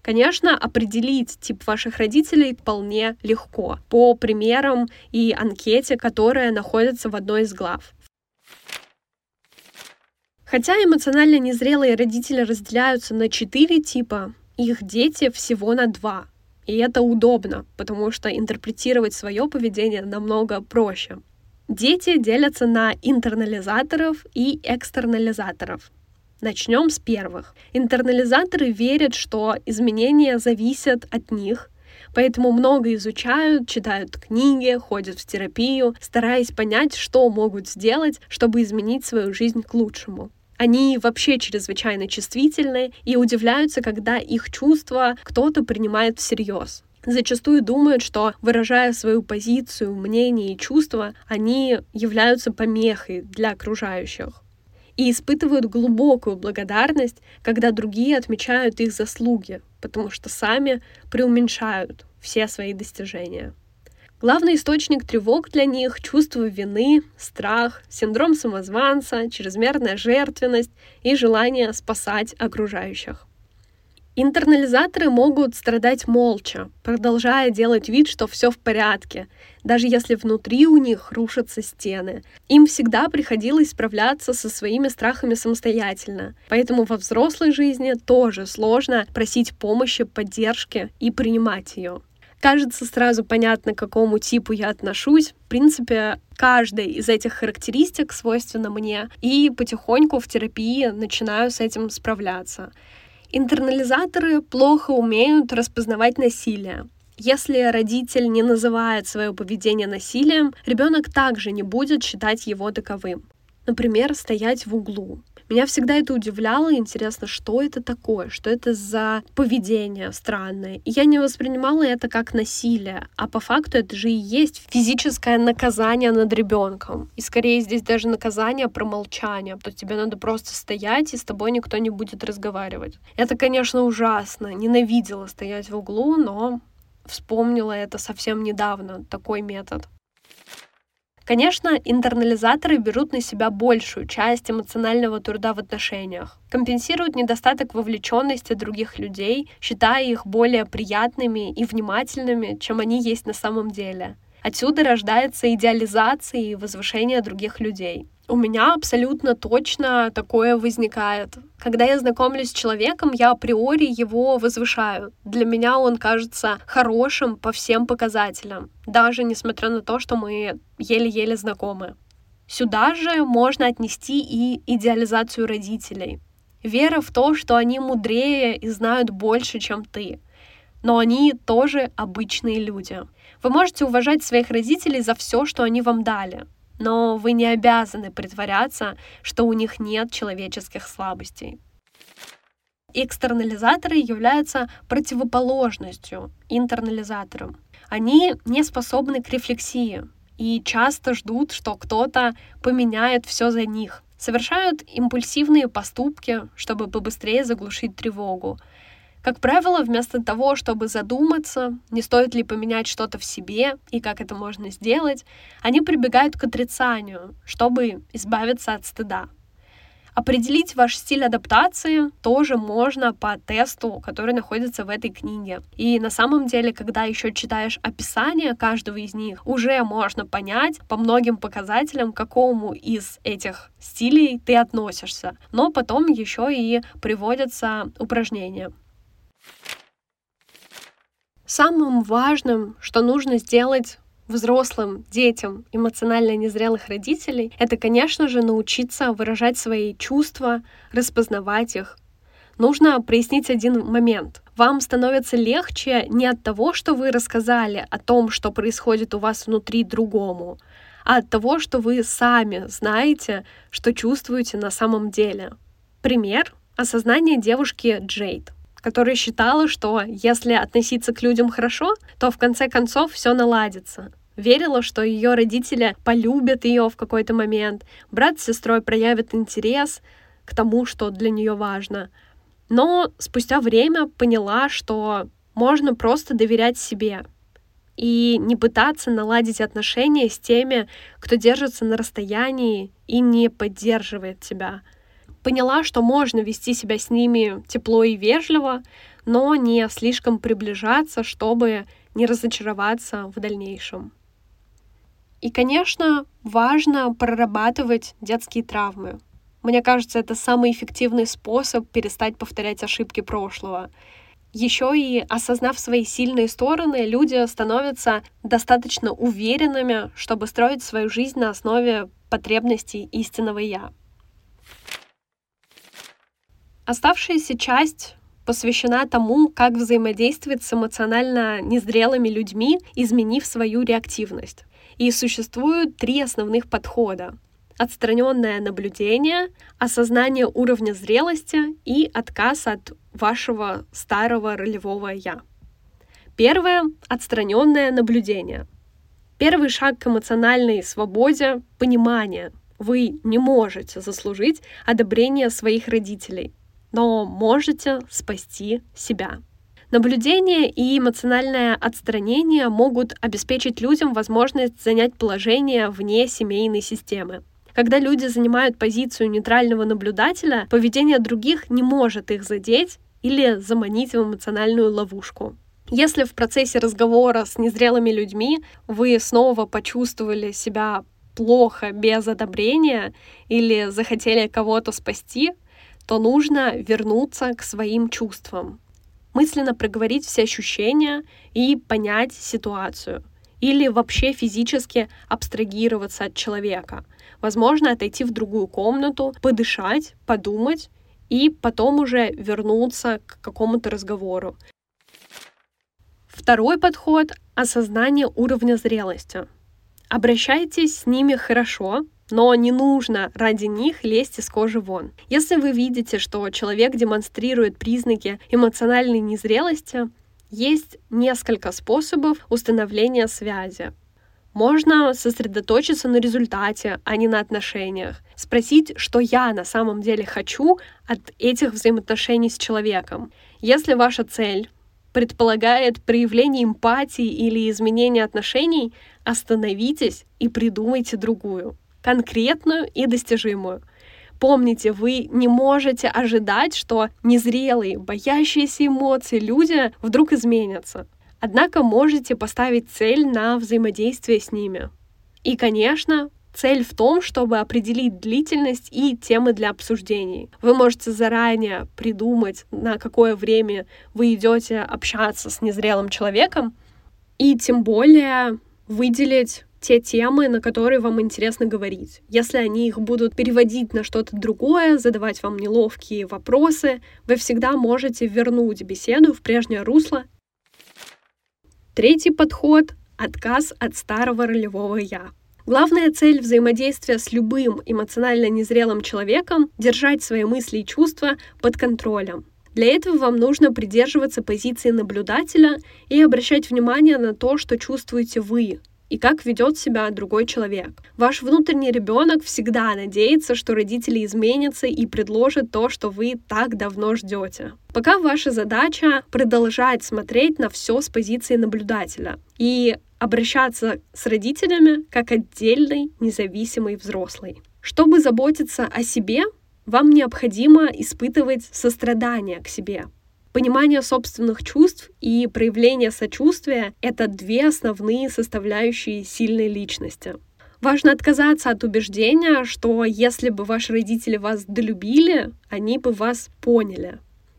Конечно, 0.00 0.56
определить 0.56 1.40
тип 1.40 1.66
ваших 1.66 1.96
родителей 1.96 2.54
вполне 2.54 3.16
легко 3.24 3.80
по 3.88 4.14
примерам 4.14 4.86
и 5.10 5.34
анкете, 5.36 5.96
которая 5.96 6.52
находится 6.52 7.10
в 7.10 7.16
одной 7.16 7.42
из 7.42 7.52
глав. 7.52 7.94
Хотя 10.44 10.74
эмоционально 10.74 11.40
незрелые 11.40 11.96
родители 11.96 12.42
разделяются 12.42 13.12
на 13.16 13.28
четыре 13.28 13.82
типа, 13.82 14.34
их 14.56 14.84
дети 14.84 15.30
всего 15.30 15.74
на 15.74 15.88
два. 15.88 16.28
И 16.68 16.76
это 16.76 17.00
удобно, 17.00 17.64
потому 17.78 18.10
что 18.10 18.28
интерпретировать 18.28 19.14
свое 19.14 19.48
поведение 19.48 20.02
намного 20.02 20.60
проще. 20.60 21.18
Дети 21.66 22.18
делятся 22.18 22.66
на 22.66 22.92
интернализаторов 23.00 24.26
и 24.34 24.60
экстернализаторов. 24.62 25.90
Начнем 26.42 26.90
с 26.90 26.98
первых. 26.98 27.54
Интернализаторы 27.72 28.70
верят, 28.70 29.14
что 29.14 29.56
изменения 29.64 30.38
зависят 30.38 31.06
от 31.10 31.30
них, 31.30 31.70
поэтому 32.14 32.52
много 32.52 32.94
изучают, 32.96 33.66
читают 33.66 34.18
книги, 34.18 34.76
ходят 34.78 35.18
в 35.18 35.26
терапию, 35.26 35.94
стараясь 36.00 36.52
понять, 36.52 36.94
что 36.94 37.30
могут 37.30 37.66
сделать, 37.66 38.20
чтобы 38.28 38.60
изменить 38.60 39.06
свою 39.06 39.32
жизнь 39.32 39.62
к 39.62 39.72
лучшему. 39.72 40.30
Они 40.58 40.98
вообще 40.98 41.38
чрезвычайно 41.38 42.08
чувствительны 42.08 42.92
и 43.04 43.16
удивляются, 43.16 43.80
когда 43.80 44.18
их 44.18 44.50
чувства 44.50 45.14
кто-то 45.24 45.64
принимает 45.64 46.18
всерьез 46.18 46.84
зачастую 47.06 47.62
думают, 47.62 48.02
что 48.02 48.34
выражая 48.42 48.92
свою 48.92 49.22
позицию, 49.22 49.94
мнение 49.94 50.52
и 50.52 50.58
чувства, 50.58 51.14
они 51.26 51.78
являются 51.92 52.52
помехой 52.52 53.22
для 53.22 53.52
окружающих 53.52 54.42
и 54.96 55.10
испытывают 55.10 55.66
глубокую 55.66 56.36
благодарность, 56.36 57.18
когда 57.42 57.70
другие 57.70 58.18
отмечают 58.18 58.80
их 58.80 58.92
заслуги, 58.92 59.62
потому 59.80 60.10
что 60.10 60.28
сами 60.28 60.82
преуменьшают 61.10 62.04
все 62.20 62.48
свои 62.48 62.72
достижения. 62.72 63.54
Главный 64.20 64.56
источник 64.56 65.06
тревог 65.06 65.48
для 65.50 65.64
них— 65.64 66.00
чувство 66.02 66.48
вины, 66.48 67.02
страх, 67.16 67.82
синдром 67.88 68.34
самозванца, 68.34 69.30
чрезмерная 69.30 69.96
жертвенность 69.96 70.72
и 71.04 71.14
желание 71.14 71.72
спасать 71.72 72.34
окружающих. 72.36 73.28
Интернализаторы 74.16 75.08
могут 75.08 75.54
страдать 75.54 76.08
молча, 76.08 76.68
продолжая 76.82 77.50
делать 77.50 77.88
вид, 77.88 78.08
что 78.08 78.26
все 78.26 78.50
в 78.50 78.58
порядке, 78.58 79.28
даже 79.62 79.86
если 79.86 80.16
внутри 80.16 80.66
у 80.66 80.78
них 80.78 81.12
рушатся 81.12 81.62
стены. 81.62 82.24
Им 82.48 82.66
всегда 82.66 83.08
приходилось 83.10 83.70
справляться 83.70 84.32
со 84.32 84.48
своими 84.48 84.88
страхами 84.88 85.34
самостоятельно, 85.34 86.34
поэтому 86.48 86.82
во 86.82 86.96
взрослой 86.96 87.52
жизни 87.52 87.92
тоже 87.92 88.46
сложно 88.46 89.06
просить 89.14 89.56
помощи, 89.56 90.02
поддержки 90.02 90.90
и 90.98 91.12
принимать 91.12 91.76
ее. 91.76 92.02
Кажется 92.40 92.84
сразу 92.84 93.24
понятно, 93.24 93.74
к 93.74 93.78
какому 93.78 94.18
типу 94.18 94.52
я 94.52 94.68
отношусь. 94.68 95.34
В 95.46 95.48
принципе, 95.48 96.20
каждая 96.36 96.86
из 96.86 97.08
этих 97.08 97.32
характеристик 97.32 98.12
свойственна 98.12 98.70
мне, 98.70 99.08
и 99.20 99.50
потихоньку 99.50 100.20
в 100.20 100.28
терапии 100.28 100.86
начинаю 100.86 101.50
с 101.50 101.60
этим 101.60 101.90
справляться. 101.90 102.70
Интернализаторы 103.30 104.40
плохо 104.40 104.92
умеют 104.92 105.52
распознавать 105.52 106.16
насилие. 106.16 106.86
Если 107.18 107.60
родитель 107.72 108.28
не 108.30 108.44
называет 108.44 109.08
свое 109.08 109.34
поведение 109.34 109.88
насилием, 109.88 110.54
ребенок 110.64 111.12
также 111.12 111.50
не 111.50 111.64
будет 111.64 112.04
считать 112.04 112.46
его 112.46 112.70
таковым. 112.70 113.24
Например, 113.66 114.14
стоять 114.14 114.66
в 114.66 114.74
углу. 114.74 115.20
Меня 115.48 115.64
всегда 115.64 115.94
это 115.94 116.12
удивляло, 116.12 116.74
интересно, 116.74 117.26
что 117.26 117.62
это 117.62 117.82
такое, 117.82 118.28
что 118.28 118.50
это 118.50 118.74
за 118.74 119.22
поведение 119.34 120.12
странное. 120.12 120.82
И 120.84 120.90
я 120.90 121.06
не 121.06 121.18
воспринимала 121.18 121.86
это 121.86 122.08
как 122.08 122.34
насилие, 122.34 123.08
а 123.16 123.28
по 123.28 123.40
факту 123.40 123.78
это 123.78 123.96
же 123.96 124.10
и 124.10 124.14
есть 124.14 124.62
физическое 124.68 125.38
наказание 125.38 126.12
над 126.12 126.30
ребенком. 126.34 127.10
И 127.16 127.22
скорее 127.22 127.62
здесь 127.62 127.80
даже 127.80 128.08
наказание 128.08 128.68
про 128.68 128.84
молчание, 128.84 129.56
то 129.56 129.72
тебе 129.72 129.96
надо 129.96 130.18
просто 130.18 130.54
стоять, 130.54 131.14
и 131.14 131.16
с 131.16 131.24
тобой 131.24 131.50
никто 131.50 131.78
не 131.78 131.88
будет 131.88 132.24
разговаривать. 132.24 132.98
Это, 133.16 133.34
конечно, 133.34 133.84
ужасно. 133.84 134.48
Ненавидела 134.48 135.26
стоять 135.26 135.70
в 135.70 135.76
углу, 135.76 136.16
но 136.16 136.60
вспомнила 137.06 137.72
это 137.72 137.96
совсем 137.96 138.42
недавно, 138.42 139.04
такой 139.08 139.40
метод. 139.40 139.88
Конечно, 141.28 141.78
интернализаторы 141.84 142.78
берут 142.78 143.12
на 143.12 143.20
себя 143.20 143.50
большую 143.50 144.06
часть 144.06 144.50
эмоционального 144.50 145.20
труда 145.20 145.52
в 145.52 145.58
отношениях, 145.58 146.38
компенсируют 146.48 147.16
недостаток 147.16 147.74
вовлеченности 147.74 148.54
других 148.54 148.98
людей, 148.98 149.50
считая 149.60 150.06
их 150.06 150.26
более 150.26 150.64
приятными 150.64 151.52
и 151.52 151.66
внимательными, 151.66 152.56
чем 152.58 152.80
они 152.80 153.02
есть 153.02 153.26
на 153.26 153.34
самом 153.34 153.70
деле. 153.70 154.16
Отсюда 154.40 154.84
рождается 154.84 155.52
идеализация 155.52 156.40
и 156.40 156.54
возвышение 156.54 157.20
других 157.20 157.60
людей. 157.60 158.08
У 158.30 158.36
меня 158.36 158.74
абсолютно 158.74 159.34
точно 159.34 160.10
такое 160.10 160.58
возникает. 160.58 161.38
Когда 161.58 161.86
я 161.86 161.98
знакомлюсь 161.98 162.50
с 162.50 162.52
человеком, 162.52 163.12
я 163.14 163.30
априори 163.30 163.86
его 163.86 164.36
возвышаю. 164.36 165.14
Для 165.24 165.46
меня 165.46 165.78
он 165.78 165.96
кажется 165.96 166.58
хорошим 166.66 167.36
по 167.36 167.52
всем 167.52 167.86
показателям, 167.86 168.70
даже 168.86 169.24
несмотря 169.24 169.70
на 169.70 169.80
то, 169.80 169.98
что 169.98 170.16
мы 170.16 170.60
еле-еле 170.78 171.36
знакомы. 171.38 171.96
Сюда 172.46 172.94
же 172.94 173.24
можно 173.24 173.66
отнести 173.66 174.20
и 174.20 174.60
идеализацию 174.66 175.46
родителей. 175.46 176.20
Вера 176.62 177.00
в 177.00 177.10
то, 177.10 177.34
что 177.34 177.56
они 177.56 177.78
мудрее 177.78 178.58
и 178.58 178.68
знают 178.68 179.08
больше, 179.08 179.58
чем 179.58 179.86
ты. 179.86 180.20
Но 180.82 180.98
они 180.98 181.32
тоже 181.32 181.92
обычные 181.96 182.60
люди. 182.62 183.00
Вы 183.42 183.50
можете 183.50 183.86
уважать 183.86 184.22
своих 184.22 184.50
родителей 184.50 185.00
за 185.00 185.14
все, 185.14 185.46
что 185.46 185.62
они 185.62 185.80
вам 185.80 186.04
дали, 186.04 186.46
но 186.78 187.16
вы 187.16 187.32
не 187.32 187.46
обязаны 187.46 188.10
притворяться, 188.10 188.96
что 189.22 189.44
у 189.44 189.52
них 189.52 189.80
нет 189.80 190.12
человеческих 190.12 190.86
слабостей. 190.86 191.58
Экстернализаторы 192.94 193.96
являются 193.96 194.68
противоположностью 194.88 196.32
интернализаторам. 196.48 197.58
Они 197.88 198.34
не 198.44 198.62
способны 198.62 199.22
к 199.22 199.28
рефлексии 199.28 200.04
и 200.38 200.62
часто 200.64 201.14
ждут, 201.14 201.52
что 201.52 201.74
кто-то 201.74 202.34
поменяет 202.62 203.26
все 203.26 203.50
за 203.50 203.66
них. 203.66 204.02
Совершают 204.16 204.82
импульсивные 204.82 205.68
поступки, 205.68 206.48
чтобы 206.56 206.88
побыстрее 206.88 207.44
заглушить 207.44 207.94
тревогу, 207.94 208.58
как 209.22 209.40
правило, 209.40 209.82
вместо 209.82 210.22
того, 210.22 210.56
чтобы 210.56 210.88
задуматься, 210.88 211.76
не 211.90 212.02
стоит 212.02 212.34
ли 212.34 212.42
поменять 212.42 212.86
что-то 212.86 213.18
в 213.18 213.24
себе 213.24 213.76
и 213.90 214.00
как 214.00 214.20
это 214.20 214.34
можно 214.34 214.70
сделать, 214.70 215.24
они 215.62 215.80
прибегают 215.80 216.36
к 216.36 216.44
отрицанию, 216.44 217.34
чтобы 217.44 218.02
избавиться 218.12 218.74
от 218.74 218.86
стыда. 218.86 219.28
Определить 220.18 220.74
ваш 220.74 220.96
стиль 220.96 221.24
адаптации 221.24 222.10
тоже 222.22 222.56
можно 222.56 223.14
по 223.14 223.38
тесту, 223.38 224.00
который 224.04 224.34
находится 224.34 224.84
в 224.84 224.88
этой 224.88 225.10
книге. 225.10 225.60
И 225.76 226.00
на 226.00 226.10
самом 226.10 226.48
деле, 226.48 226.72
когда 226.72 227.04
еще 227.04 227.32
читаешь 227.32 227.78
описание 227.82 228.56
каждого 228.56 228.96
из 228.96 229.14
них, 229.14 229.46
уже 229.46 229.80
можно 229.84 230.26
понять 230.26 230.80
по 230.88 230.96
многим 230.96 231.36
показателям, 231.36 232.12
к 232.12 232.16
какому 232.16 232.72
из 232.72 233.20
этих 233.22 233.70
стилей 233.78 234.40
ты 234.44 234.56
относишься. 234.56 235.36
Но 235.52 235.70
потом 235.70 236.06
еще 236.06 236.48
и 236.52 236.80
приводятся 237.00 237.92
упражнения. 238.00 238.72
Самым 241.46 242.02
важным, 242.02 242.76
что 242.78 243.00
нужно 243.00 243.38
сделать 243.38 243.98
взрослым 244.28 245.04
детям 245.10 245.64
эмоционально 245.72 246.36
незрелых 246.36 246.88
родителей, 246.88 247.52
это, 247.58 247.76
конечно 247.76 248.28
же, 248.28 248.42
научиться 248.42 249.12
выражать 249.12 249.56
свои 249.56 249.94
чувства, 249.94 250.62
распознавать 250.92 251.74
их. 251.74 251.98
Нужно 252.58 253.00
прояснить 253.00 253.50
один 253.50 253.84
момент. 253.84 254.42
Вам 254.56 254.80
становится 254.80 255.36
легче 255.36 256.06
не 256.08 256.26
от 256.26 256.42
того, 256.42 256.72
что 256.72 256.94
вы 256.94 257.10
рассказали 257.10 257.86
о 257.88 257.98
том, 257.98 258.30
что 258.30 258.50
происходит 258.50 259.14
у 259.14 259.18
вас 259.18 259.46
внутри 259.46 259.84
другому, 259.84 260.58
а 261.04 261.16
от 261.16 261.30
того, 261.30 261.60
что 261.60 261.78
вы 261.78 262.02
сами 262.02 262.64
знаете, 262.66 263.46
что 263.70 263.94
чувствуете 263.94 264.58
на 264.58 264.70
самом 264.70 265.10
деле. 265.10 265.52
Пример— 266.02 266.54
осознание 266.76 267.40
девушки 267.40 267.98
Джейд 268.02 268.52
которая 268.88 269.16
считала, 269.16 269.68
что 269.68 270.00
если 270.00 270.54
относиться 270.54 271.12
к 271.12 271.20
людям 271.20 271.50
хорошо, 271.50 271.94
то 272.18 272.30
в 272.30 272.38
конце 272.38 272.70
концов 272.70 273.12
все 273.12 273.34
наладится. 273.34 274.12
Верила, 274.34 274.80
что 274.80 275.02
ее 275.02 275.34
родители 275.34 275.94
полюбят 276.06 276.64
ее 276.64 276.88
в 276.88 276.96
какой-то 276.96 277.34
момент, 277.34 277.84
брат 278.10 278.40
с 278.40 278.44
сестрой 278.44 278.80
проявят 278.80 279.34
интерес 279.34 280.00
к 280.46 280.56
тому, 280.56 280.86
что 280.86 281.10
для 281.10 281.28
нее 281.28 281.54
важно. 281.54 282.08
Но 282.70 283.12
спустя 283.18 283.60
время 283.60 284.06
поняла, 284.06 284.70
что 284.70 285.28
можно 285.54 285.94
просто 285.94 286.32
доверять 286.32 286.78
себе 286.78 287.26
и 287.94 288.38
не 288.38 288.56
пытаться 288.56 289.10
наладить 289.10 289.60
отношения 289.60 290.30
с 290.30 290.38
теми, 290.38 290.88
кто 291.20 291.36
держится 291.36 291.84
на 291.84 291.98
расстоянии 291.98 292.90
и 293.06 293.20
не 293.20 293.50
поддерживает 293.50 294.40
тебя. 294.40 294.80
Поняла, 295.42 295.84
что 295.84 296.02
можно 296.02 296.40
вести 296.40 296.74
себя 296.74 296.98
с 296.98 297.10
ними 297.10 297.62
тепло 297.68 298.04
и 298.04 298.16
вежливо, 298.16 298.82
но 299.24 299.54
не 299.54 299.88
слишком 299.88 300.38
приближаться, 300.38 301.22
чтобы 301.22 301.86
не 302.14 302.26
разочароваться 302.26 303.26
в 303.34 303.40
дальнейшем. 303.40 304.12
И, 305.40 305.50
конечно, 305.50 306.24
важно 306.42 307.14
прорабатывать 307.14 308.16
детские 308.20 308.64
травмы. 308.64 309.20
Мне 309.62 309.82
кажется, 309.82 310.18
это 310.18 310.34
самый 310.34 310.72
эффективный 310.72 311.26
способ 311.26 311.88
перестать 311.88 312.36
повторять 312.36 312.82
ошибки 312.82 313.20
прошлого. 313.20 313.90
Еще 314.52 314.92
и 314.96 315.24
осознав 315.28 315.78
свои 315.78 316.04
сильные 316.04 316.48
стороны, 316.48 317.06
люди 317.06 317.46
становятся 317.46 318.22
достаточно 318.42 319.12
уверенными, 319.12 320.10
чтобы 320.16 320.46
строить 320.46 320.82
свою 320.82 321.10
жизнь 321.10 321.38
на 321.38 321.50
основе 321.50 322.08
потребностей 322.30 323.04
истинного 323.12 323.58
«я». 323.58 323.92
Оставшаяся 326.88 327.54
часть 327.54 328.16
посвящена 328.46 329.06
тому, 329.06 329.48
как 329.48 329.74
взаимодействовать 329.74 330.62
с 330.62 330.72
эмоционально 330.72 331.60
незрелыми 331.60 332.30
людьми, 332.30 332.78
изменив 332.94 333.44
свою 333.44 333.82
реактивность. 333.82 334.64
И 334.96 335.10
существуют 335.10 335.98
три 335.98 336.22
основных 336.22 336.70
подхода 336.70 337.34
отстраненное 337.76 338.58
наблюдение, 338.60 339.50
осознание 339.78 340.46
уровня 340.46 340.94
зрелости 340.94 341.76
и 341.84 342.10
отказ 342.14 342.66
от 342.66 342.94
вашего 343.12 343.84
старого 343.92 344.56
ролевого 344.56 345.08
я. 345.08 345.42
Первое— 346.36 346.84
отстраненное 347.08 347.92
наблюдение. 347.92 348.66
Первый 349.36 349.68
шаг 349.68 349.98
к 349.98 350.06
эмоциональной 350.06 350.82
свободе— 350.82 351.60
понимание. 351.78 352.50
Вы 352.78 353.20
не 353.24 353.36
можете 353.36 354.00
заслужить 354.00 354.62
одобрение 354.86 355.50
своих 355.50 355.88
родителей, 355.88 356.54
но 356.92 357.24
можете 357.24 358.00
спасти 358.10 358.82
себя. 358.94 359.38
Наблюдение 359.90 360.70
и 360.70 360.98
эмоциональное 360.98 361.74
отстранение 361.74 362.68
могут 362.68 363.14
обеспечить 363.22 363.80
людям 363.80 364.12
возможность 364.12 364.82
занять 364.82 365.14
положение 365.14 365.88
вне 365.88 366.28
семейной 366.28 366.82
системы. 366.82 367.42
Когда 367.72 367.98
люди 367.98 368.26
занимают 368.26 368.76
позицию 368.76 369.30
нейтрального 369.30 369.84
наблюдателя, 369.84 370.66
поведение 370.68 371.18
других 371.20 371.70
не 371.70 371.82
может 371.82 372.30
их 372.30 372.42
задеть 372.42 372.98
или 373.22 373.56
заманить 373.56 374.12
в 374.12 374.22
эмоциональную 374.22 374.92
ловушку. 374.92 375.56
Если 375.90 376.24
в 376.24 376.34
процессе 376.34 376.80
разговора 376.80 377.46
с 377.46 377.56
незрелыми 377.56 378.10
людьми 378.10 378.58
вы 378.86 379.18
снова 379.18 379.64
почувствовали 379.64 380.52
себя 380.52 381.04
плохо 381.34 381.92
без 381.92 382.28
одобрения 382.28 383.14
или 383.48 383.86
захотели 383.88 384.48
кого-то 384.48 384.92
спасти, 384.92 385.52
то 386.08 386.18
нужно 386.18 386.76
вернуться 386.76 387.52
к 387.54 387.62
своим 387.62 388.08
чувствам, 388.08 388.80
мысленно 389.34 389.74
проговорить 389.74 390.26
все 390.26 390.42
ощущения 390.42 391.22
и 391.54 391.76
понять 391.76 392.32
ситуацию— 392.32 393.22
или 393.60 393.88
вообще 393.88 394.32
физически 394.32 395.08
абстрагироваться 395.28 396.24
от 396.24 396.34
человека. 396.34 397.04
Возможно, 397.40 397.92
отойти 397.92 398.24
в 398.24 398.30
другую 398.30 398.66
комнату, 398.66 399.34
подышать, 399.42 400.14
подумать 400.26 400.90
и 401.28 401.50
потом 401.50 401.98
уже 402.00 402.30
вернуться 402.30 403.20
к 403.26 403.40
какому-то 403.40 403.90
разговору. 403.90 404.56
Второй 406.26 406.78
подход— 406.78 407.32
осознание 407.54 408.28
уровня 408.34 408.76
зрелости. 408.76 409.46
Обращайтесь 410.08 410.98
с 410.98 411.06
ними 411.06 411.34
хорошо, 411.34 412.04
но 412.30 412.54
не 412.54 412.72
нужно 412.72 413.30
ради 413.34 413.66
них 413.66 414.04
лезть 414.04 414.38
из 414.38 414.48
кожи 414.48 414.80
вон. 414.80 415.12
Если 415.28 415.56
вы 415.56 415.72
видите, 415.72 416.18
что 416.18 416.48
человек 416.50 416.94
демонстрирует 416.94 417.78
признаки 417.78 418.38
эмоциональной 418.50 419.20
незрелости, 419.20 420.08
есть 420.50 420.98
несколько 421.10 421.72
способов 421.72 422.38
установления 422.48 423.28
связи. 423.28 423.92
Можно 424.54 425.14
сосредоточиться 425.14 426.08
на 426.08 426.16
результате, 426.16 427.00
а 427.04 427.16
не 427.16 427.28
на 427.28 427.38
отношениях. 427.38 428.22
Спросить, 428.34 428.92
что 428.96 429.20
я 429.20 429.52
на 429.52 429.64
самом 429.64 430.00
деле 430.00 430.24
хочу 430.24 430.78
от 431.06 431.20
этих 431.38 431.72
взаимоотношений 431.72 432.50
с 432.50 432.58
человеком. 432.58 433.30
Если 433.60 433.94
ваша 433.94 434.24
цель 434.24 434.70
предполагает 435.12 436.02
проявление 436.02 436.64
эмпатии 436.64 437.26
или 437.26 437.70
изменение 437.70 438.24
отношений, 438.24 438.92
остановитесь 439.22 440.24
и 440.38 440.48
придумайте 440.48 441.16
другую, 441.16 441.76
конкретную 442.02 442.88
и 442.92 443.06
достижимую. 443.06 443.82
Помните, 444.40 444.92
вы 444.92 445.28
не 445.30 445.48
можете 445.48 446.08
ожидать, 446.08 446.74
что 446.74 447.08
незрелые, 447.22 447.98
боящиеся 447.98 448.86
эмоции 448.86 449.40
люди 449.40 449.92
вдруг 450.00 450.32
изменятся. 450.32 451.06
Однако 451.40 451.82
можете 451.82 452.36
поставить 452.36 452.90
цель 452.90 453.26
на 453.26 453.58
взаимодействие 453.58 454.40
с 454.40 454.52
ними. 454.52 454.90
И, 455.44 455.56
конечно, 455.56 456.30
цель 456.52 456.84
в 456.84 456.94
том, 456.94 457.22
чтобы 457.22 457.58
определить 457.58 458.18
длительность 458.18 458.88
и 458.90 459.16
темы 459.16 459.52
для 459.52 459.70
обсуждений. 459.70 460.50
Вы 460.60 460.74
можете 460.74 461.12
заранее 461.12 461.86
придумать, 461.96 462.66
на 462.72 462.98
какое 462.98 463.36
время 463.36 463.86
вы 464.14 464.34
идете 464.34 464.80
общаться 464.80 465.50
с 465.50 465.62
незрелым 465.62 466.08
человеком, 466.08 466.76
и 467.38 467.56
тем 467.56 467.84
более 467.84 468.58
выделить 468.88 469.64
те 469.80 470.00
темы, 470.00 470.48
на 470.48 470.60
которые 470.60 471.00
вам 471.00 471.20
интересно 471.20 471.66
говорить. 471.66 472.22
Если 472.28 472.58
они 472.58 472.88
их 472.88 472.98
будут 472.98 473.36
переводить 473.36 473.92
на 473.92 474.02
что-то 474.02 474.36
другое, 474.36 474.98
задавать 474.98 475.42
вам 475.42 475.58
неловкие 475.58 476.26
вопросы, 476.26 477.00
вы 477.26 477.36
всегда 477.36 477.72
можете 477.72 478.26
вернуть 478.26 478.82
беседу 478.82 479.32
в 479.32 479.42
прежнее 479.42 479.82
русло. 479.82 480.24
Третий 481.94 482.30
подход— 482.30 482.94
отказ 483.18 483.74
от 483.78 483.96
старого 483.96 484.46
ролевого 484.46 484.96
«я». 484.96 485.30
Главная 485.66 486.10
цель 486.12 486.40
взаимодействия 486.40 487.18
с 487.18 487.30
любым 487.32 487.82
эмоционально 487.84 488.48
незрелым 488.48 489.02
человеком— 489.02 489.70
держать 489.78 490.22
свои 490.22 490.44
мысли 490.44 490.78
и 490.78 490.86
чувства 490.86 491.36
под 491.60 491.76
контролем. 491.76 492.46
Для 492.74 492.94
этого 492.94 493.18
вам 493.18 493.36
нужно 493.36 493.72
придерживаться 493.72 494.40
позиции 494.40 494.90
наблюдателя 494.90 495.76
и 496.08 496.22
обращать 496.22 496.70
внимание 496.70 497.18
на 497.18 497.34
то, 497.34 497.58
что 497.58 497.76
чувствуете 497.76 498.40
вы, 498.40 498.80
и 499.08 499.18
как 499.18 499.44
ведет 499.44 499.78
себя 499.78 500.10
другой 500.10 500.46
человек. 500.46 500.90
Ваш 501.16 501.42
внутренний 501.42 501.90
ребенок 501.90 502.42
всегда 502.44 502.94
надеется, 502.94 503.54
что 503.54 503.74
родители 503.74 504.24
изменятся 504.24 504.86
и 504.86 505.06
предложат 505.06 505.70
то, 505.70 505.88
что 505.88 506.10
вы 506.10 506.34
так 506.48 506.76
давно 506.76 507.14
ждете. 507.16 507.72
Пока 507.92 508.18
ваша 508.18 508.50
задача 508.50 509.22
продолжать 509.30 510.02
смотреть 510.02 510.58
на 510.58 510.68
все 510.68 511.00
с 511.00 511.08
позиции 511.08 511.56
наблюдателя 511.56 512.38
и 512.58 512.96
обращаться 513.18 514.00
с 514.12 514.26
родителями 514.26 515.04
как 515.10 515.32
отдельный 515.32 516.12
независимый 516.20 516.96
взрослый. 516.96 517.60
Чтобы 517.80 518.20
заботиться 518.20 518.86
о 518.86 519.02
себе, 519.02 519.44
вам 519.86 520.10
необходимо 520.10 520.86
испытывать 520.86 521.66
сострадание 521.72 522.60
к 522.62 522.68
себе, 522.68 523.06
Понимание 523.52 524.02
собственных 524.02 524.62
чувств 524.62 525.10
и 525.20 525.46
проявление 525.46 526.10
сочувствия— 526.10 526.94
это 527.00 527.28
две 527.28 527.68
основные 527.68 528.28
составляющие 528.28 529.24
сильной 529.24 529.68
личности. 529.68 530.34
Важно 530.80 531.12
отказаться 531.12 531.70
от 531.70 531.82
убеждения, 531.82 532.64
что 532.64 533.04
если 533.04 533.48
бы 533.48 533.64
ваши 533.64 533.92
родители 533.92 534.36
вас 534.36 534.64
долюбили, 534.64 535.50
они 535.68 535.98
бы 535.98 536.12
вас 536.12 536.50
поняли. 536.60 537.18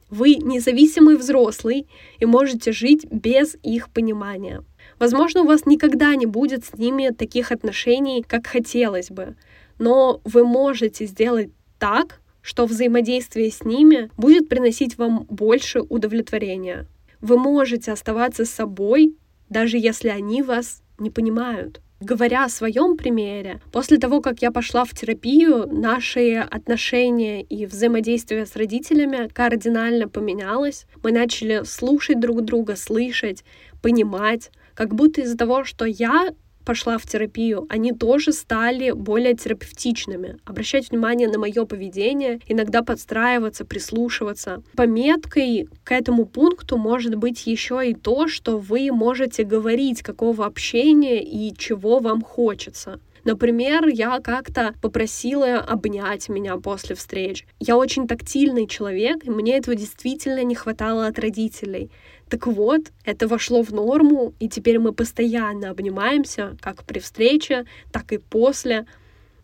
Вы 0.10 0.36
независимый 0.36 1.18
взрослый 1.18 1.88
и 2.20 2.26
можете 2.26 2.72
жить 2.72 3.06
без 3.12 3.56
их 3.62 3.90
понимания. 3.90 4.64
Возможно, 5.00 5.42
у 5.42 5.46
вас 5.46 5.66
никогда 5.66 6.16
не 6.16 6.26
будет 6.26 6.66
с 6.66 6.74
ними 6.74 7.10
таких 7.10 7.52
отношений, 7.52 8.24
как 8.26 8.48
хотелось 8.48 9.10
бы, 9.10 9.36
но 9.80 10.22
вы 10.24 10.46
можете 10.46 11.06
сделать 11.06 11.50
так, 11.78 12.22
что 12.42 12.66
взаимодействие 12.66 13.52
с 13.52 13.64
ними 13.64 14.10
будет 14.18 14.50
приносить 14.50 14.98
вам 14.98 15.26
больше 15.30 15.82
удовлетворения. 15.82 16.88
Вы 17.22 17.38
можете 17.38 17.92
оставаться 17.92 18.46
собой, 18.46 19.16
даже 19.50 19.78
если 19.78 20.10
они 20.10 20.42
вас 20.42 20.82
не 20.98 21.10
понимают. 21.10 21.82
Говоря 22.02 22.46
о 22.46 22.50
своем 22.50 22.96
примере, 22.96 23.60
после 23.74 23.98
того, 23.98 24.22
как 24.22 24.42
я 24.42 24.52
пошла 24.52 24.86
в 24.86 24.94
терапию, 24.94 25.68
наши 25.68 26.36
отношения 26.36 27.42
и 27.42 27.66
взаимодействие 27.66 28.46
с 28.46 28.56
родителями 28.56 29.28
кардинально 29.28 30.08
поменялось. 30.08 30.86
Мы 31.04 31.12
начали 31.12 31.64
слушать 31.66 32.22
друг 32.22 32.46
друга, 32.46 32.78
слышать, 32.78 33.44
понимать, 33.82 34.50
как 34.76 34.96
будто 34.96 35.22
из-за 35.22 35.38
того, 35.38 35.66
что 35.66 35.84
я 35.84 36.30
пошла 36.70 37.00
в 37.00 37.08
терапию, 37.08 37.66
они 37.68 37.94
тоже 37.94 38.32
стали 38.32 38.92
более 38.92 39.34
терапевтичными, 39.34 40.38
обращать 40.46 40.92
внимание 40.92 41.28
на 41.28 41.40
мое 41.40 41.66
поведение, 41.66 42.42
иногда 42.48 42.84
подстраиваться, 42.84 43.66
прислушиваться. 43.66 44.62
Пометкой 44.76 45.68
к 45.84 45.92
этому 45.92 46.28
пункту 46.28 46.78
может 46.78 47.16
быть 47.16 47.48
еще 47.48 47.90
и 47.90 47.96
то, 47.96 48.28
что 48.28 48.60
вы 48.60 48.92
можете 48.92 49.46
говорить, 49.46 50.04
какого 50.04 50.46
общения 50.46 51.24
и 51.24 51.58
чего 51.58 51.98
вам 51.98 52.22
хочется. 52.22 53.00
Например, 53.24 53.88
я 53.88 54.20
как-то 54.20 54.74
попросила 54.82 55.56
обнять 55.58 56.30
меня 56.30 56.58
после 56.58 56.96
встреч. 56.96 57.46
Я 57.60 57.78
очень 57.78 58.08
тактильный 58.08 58.68
человек, 58.68 59.26
и 59.26 59.30
мне 59.30 59.58
этого 59.58 59.76
действительно 59.76 60.44
не 60.44 60.56
хватало 60.56 61.08
от 61.08 61.20
родителей. 61.20 61.90
Так 62.30 62.46
вот, 62.46 62.92
это 63.06 63.28
вошло 63.28 63.64
в 63.64 63.72
норму, 63.72 64.34
и 64.40 64.48
теперь 64.48 64.78
мы 64.78 64.94
постоянно 64.94 65.72
обнимаемся, 65.72 66.56
как 66.62 66.84
при 66.84 67.00
встрече, 67.00 67.66
так 67.92 68.12
и 68.12 68.20
после. 68.20 68.86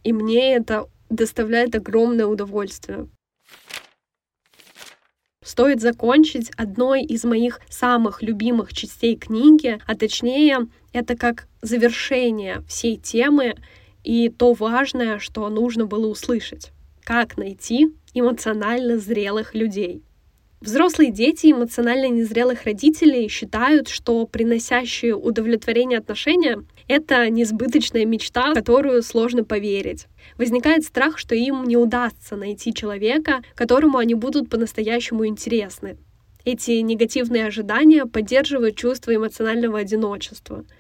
И 0.04 0.14
мне 0.14 0.54
это 0.56 0.88
доставляет 1.10 1.74
огромное 1.74 2.28
удовольствие. 2.28 3.08
Стоит 5.44 5.82
закончить 5.82 6.52
одной 6.58 7.04
из 7.04 7.24
моих 7.24 7.60
самых 7.70 8.22
любимых 8.22 8.74
частей 8.74 9.16
книги, 9.16 9.80
а 9.86 9.96
точнее, 9.96 10.68
это 10.92 11.16
как 11.16 11.48
завершение 11.62 12.62
всей 12.68 12.98
темы 12.98 13.56
и 14.04 14.30
то 14.30 14.54
важное, 14.54 15.20
что 15.20 15.48
нужно 15.50 15.86
было 15.86 16.08
услышать. 16.08 16.72
Как 17.04 17.38
найти 17.38 17.88
эмоционально 18.14 18.98
зрелых 18.98 19.54
людей. 19.54 20.04
Взрослые 20.66 21.12
дети 21.12 21.52
эмоционально 21.52 22.10
незрелых 22.10 22.64
родителей 22.64 23.30
считают, 23.30 23.88
что 23.88 24.26
приносящие 24.26 25.16
удовлетворение 25.16 26.00
отношения— 26.00 26.64
это 26.88 27.30
несбыточная 27.30 28.06
мечта, 28.06 28.52
в 28.52 28.56
которую 28.56 29.04
сложно 29.04 29.44
поверить. 29.44 30.08
Возникает 30.38 30.84
страх, 30.84 31.18
что 31.18 31.36
им 31.36 31.64
не 31.66 31.78
удастся 31.78 32.36
найти 32.36 32.74
человека, 32.74 33.44
которому 33.54 34.00
они 34.00 34.16
будут 34.16 34.50
по-настоящему 34.50 35.28
интересны. 35.28 35.98
Эти 36.44 36.72
негативные 36.82 37.46
ожидания 37.46 38.06
поддерживают 38.06 38.76
чувство 38.76 39.16
эмоционального 39.16 39.80
одиночества— 39.80 40.66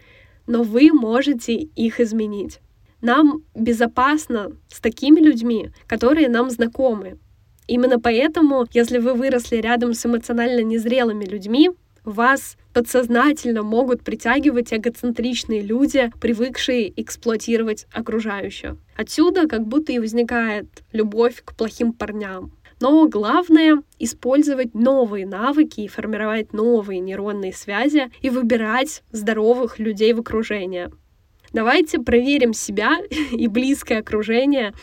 но 0.47 0.63
вы 0.63 0.91
можете 0.93 1.55
их 1.55 1.99
изменить. 1.99 2.59
Нам 3.01 3.43
безопасно 3.53 4.51
с 4.67 4.79
такими 4.79 5.19
людьми, 5.19 5.69
которые 5.87 6.29
нам 6.29 6.49
знакомы. 6.49 7.19
Именно 7.67 7.99
поэтому, 7.99 8.65
если 8.71 8.99
вы 8.99 9.13
выросли 9.13 9.57
рядом 9.57 9.93
с 9.93 10.05
эмоционально 10.05 10.61
незрелыми 10.61 11.25
людьми, 11.25 11.71
вас 12.03 12.57
подсознательно 12.73 13.63
могут 13.63 14.03
притягивать 14.03 14.73
эгоцентричные 14.73 15.61
люди, 15.61 16.11
привыкшие 16.21 16.93
эксплуатировать 17.01 17.87
окружающих. 17.91 18.77
Отсюда 18.95 19.47
как 19.47 19.65
будто 19.65 19.91
и 19.91 19.99
возникает 19.99 20.67
любовь 20.91 21.41
к 21.43 21.55
плохим 21.55 21.93
парням. 21.93 22.51
Но 22.81 23.07
главное— 23.07 23.81
использовать 23.99 24.75
новые 24.75 25.25
навыки 25.25 25.81
и 25.81 25.87
формировать 25.87 26.53
новые 26.53 26.99
нейронные 26.99 27.53
связи 27.53 28.11
и 28.21 28.29
выбирать 28.29 29.01
здоровых 29.11 29.79
людей 29.79 30.13
в 30.13 30.19
окружении. 30.19 30.89
Давайте 31.53 31.99
проверим 31.99 32.53
себя 32.53 32.97
и 33.31 33.47
близкое 33.47 33.99
окружение. 33.99 34.73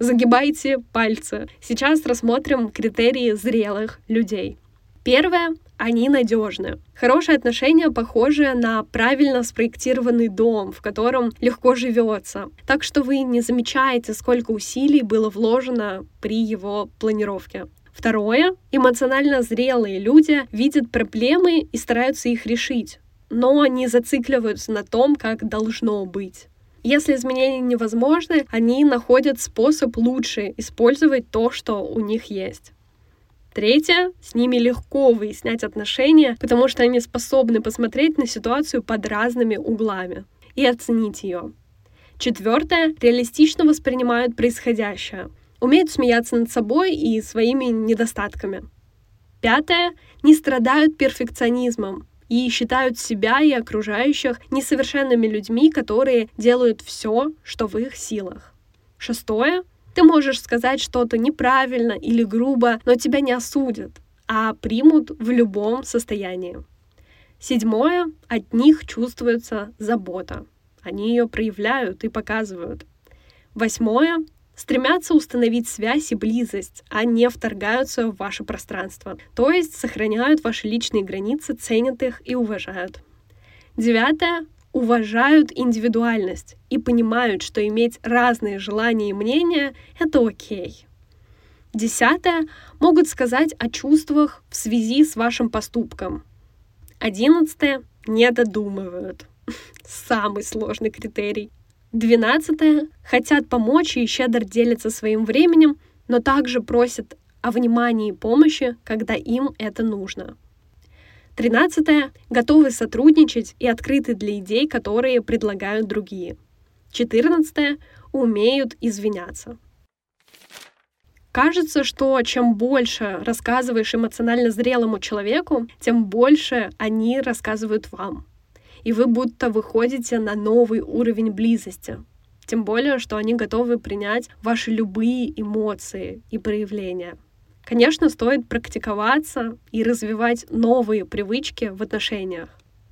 Загибайте 0.00 0.78
пальцы. 0.78 1.46
Сейчас 1.60 2.06
рассмотрим 2.06 2.70
критерии 2.70 3.32
зрелых 3.32 4.00
людей. 4.08 4.56
Первое 5.04 5.54
они 5.76 6.08
надежны. 6.08 6.78
Хорошие 6.94 7.36
отношения 7.36 7.90
похожи 7.90 8.54
на 8.54 8.82
правильно 8.82 9.42
спроектированный 9.42 10.28
дом, 10.28 10.72
в 10.72 10.80
котором 10.80 11.32
легко 11.40 11.74
живется. 11.74 12.46
Так 12.66 12.82
что 12.82 13.02
вы 13.02 13.20
не 13.20 13.42
замечаете, 13.42 14.14
сколько 14.14 14.52
усилий 14.52 15.02
было 15.02 15.28
вложено 15.28 16.06
при 16.22 16.42
его 16.42 16.88
планировке. 16.98 17.66
Второе. 17.92 18.54
Эмоционально 18.72 19.42
зрелые 19.42 19.98
люди 19.98 20.46
видят 20.50 20.90
проблемы 20.90 21.60
и 21.60 21.76
стараются 21.76 22.30
их 22.30 22.46
решить, 22.46 23.00
но 23.28 23.66
не 23.66 23.86
зацикливаются 23.86 24.72
на 24.72 24.82
том, 24.82 25.14
как 25.14 25.46
должно 25.46 26.06
быть. 26.06 26.49
Если 26.82 27.14
изменения 27.14 27.60
невозможны, 27.60 28.46
они 28.50 28.84
находят 28.84 29.40
способ 29.40 29.96
лучше 29.96 30.54
использовать 30.56 31.30
то, 31.30 31.50
что 31.50 31.84
у 31.84 32.00
них 32.00 32.26
есть. 32.26 32.72
Третье, 33.52 34.12
с 34.22 34.34
ними 34.34 34.56
легко 34.56 35.12
выяснять 35.12 35.64
отношения, 35.64 36.36
потому 36.40 36.68
что 36.68 36.84
они 36.84 37.00
способны 37.00 37.60
посмотреть 37.60 38.16
на 38.16 38.26
ситуацию 38.26 38.82
под 38.82 39.06
разными 39.06 39.56
углами 39.56 40.24
и 40.54 40.64
оценить 40.64 41.22
ее. 41.24 41.52
Четвертое, 42.18 42.94
реалистично 43.00 43.64
воспринимают 43.64 44.36
происходящее, 44.36 45.30
умеют 45.58 45.90
смеяться 45.90 46.36
над 46.36 46.50
собой 46.50 46.94
и 46.94 47.20
своими 47.20 47.66
недостатками. 47.66 48.62
Пятое, 49.40 49.92
не 50.22 50.34
страдают 50.34 50.96
перфекционизмом 50.96 52.06
и 52.30 52.48
считают 52.48 52.98
себя 52.98 53.42
и 53.42 53.52
окружающих 53.52 54.40
несовершенными 54.50 55.26
людьми, 55.26 55.70
которые 55.70 56.30
делают 56.38 56.80
все, 56.80 57.32
что 57.42 57.66
в 57.66 57.76
их 57.76 57.96
силах. 57.96 58.54
Шестое, 58.96 59.64
ты 59.94 60.04
можешь 60.04 60.40
сказать 60.40 60.80
что-то 60.80 61.18
неправильно 61.18 61.92
или 61.92 62.22
грубо, 62.22 62.80
но 62.86 62.94
тебя 62.94 63.20
не 63.20 63.32
осудят, 63.32 63.90
а 64.28 64.54
примут 64.54 65.10
в 65.10 65.30
любом 65.30 65.82
состоянии. 65.84 66.64
Седьмое. 67.40 68.12
От 68.28 68.52
них 68.52 68.86
чувствуется 68.86 69.74
забота. 69.78 70.46
Они 70.82 71.08
ее 71.08 71.26
проявляют 71.26 72.04
и 72.04 72.08
показывают. 72.08 72.86
Восьмое. 73.54 74.18
Стремятся 74.60 75.14
установить 75.14 75.70
связь 75.70 76.12
и 76.12 76.14
близость, 76.14 76.84
а 76.90 77.04
не 77.04 77.30
вторгаются 77.30 78.08
в 78.08 78.16
ваше 78.16 78.44
пространство. 78.44 79.16
То 79.34 79.50
есть 79.50 79.74
сохраняют 79.74 80.44
ваши 80.44 80.68
личные 80.68 81.02
границы, 81.02 81.54
ценят 81.54 82.02
их 82.02 82.20
и 82.26 82.34
уважают. 82.34 83.02
Девятое 83.78 84.44
уважают 84.72 85.50
индивидуальность 85.50 86.56
и 86.68 86.76
понимают, 86.76 87.40
что 87.40 87.66
иметь 87.66 88.00
разные 88.02 88.58
желания 88.58 89.08
и 89.08 89.14
мнения— 89.14 89.72
это 89.98 90.20
окей. 90.28 90.86
Десятое— 91.72 92.46
могут 92.80 93.08
сказать 93.08 93.54
о 93.58 93.70
чувствах 93.70 94.44
в 94.50 94.56
связи 94.56 95.06
с 95.06 95.16
вашим 95.16 95.48
поступком. 95.48 96.22
Одиннадцатое— 96.98 97.82
не 98.06 98.30
додумывают. 98.30 99.24
Самый 99.86 100.42
сложный 100.42 100.90
критерий. 100.90 101.50
Двенадцатое— 101.92 102.86
хотят 103.04 103.48
помочь 103.48 103.96
и 103.96 104.06
щедро 104.06 104.44
делятся 104.44 104.90
своим 104.90 105.24
временем, 105.24 105.76
но 106.06 106.20
также 106.20 106.60
просят 106.60 107.16
о 107.42 107.50
внимании 107.50 108.10
и 108.10 108.16
помощи, 108.16 108.76
когда 108.84 109.14
им 109.14 109.50
это 109.58 109.82
нужно. 109.82 110.36
Тринадцатое. 111.36 112.12
Готовы 112.28 112.70
сотрудничать 112.70 113.56
и 113.58 113.66
открыты 113.66 114.14
для 114.14 114.38
идей, 114.38 114.68
которые 114.68 115.22
предлагают 115.22 115.88
другие. 115.88 116.36
Четырнадцатое. 116.92 117.78
Умеют 118.12 118.76
извиняться. 118.80 119.56
Кажется, 121.32 121.84
что 121.84 122.20
чем 122.22 122.56
больше 122.56 123.20
рассказываешь 123.24 123.94
эмоционально 123.94 124.50
зрелому 124.50 124.98
человеку, 124.98 125.66
тем 125.78 126.06
больше 126.06 126.70
они 126.76 127.20
рассказывают 127.20 127.90
вам. 127.92 128.26
И 128.84 128.92
вы 128.92 129.06
будто 129.06 129.50
выходите 129.50 130.18
на 130.18 130.34
новый 130.34 130.80
уровень 130.80 131.30
близости. 131.30 131.98
Тем 132.46 132.64
более, 132.64 132.98
что 132.98 133.16
они 133.16 133.34
готовы 133.34 133.78
принять 133.78 134.28
ваши 134.42 134.70
любые 134.70 135.40
эмоции 135.40 136.22
и 136.30 136.38
проявления. 136.38 137.16
Конечно, 137.64 138.08
стоит 138.08 138.48
практиковаться 138.48 139.56
и 139.70 139.84
развивать 139.84 140.46
новые 140.50 141.04
привычки 141.04 141.66
в 141.66 141.82
отношениях. 141.82 142.48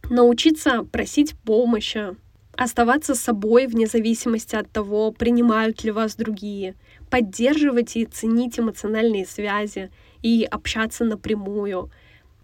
Научиться 0.08 0.84
просить 0.84 1.34
помощи, 1.40 2.16
оставаться 2.56 3.14
собой 3.14 3.66
вне 3.66 3.86
зависимости 3.86 4.56
от 4.56 4.70
того, 4.70 5.12
принимают 5.12 5.84
ли 5.84 5.90
вас 5.90 6.16
другие, 6.16 6.74
поддерживать 7.10 7.96
и 7.96 8.04
ценить 8.04 8.58
эмоциональные 8.58 9.26
связи 9.26 9.90
и 10.22 10.46
общаться 10.50 11.04
напрямую. 11.04 11.90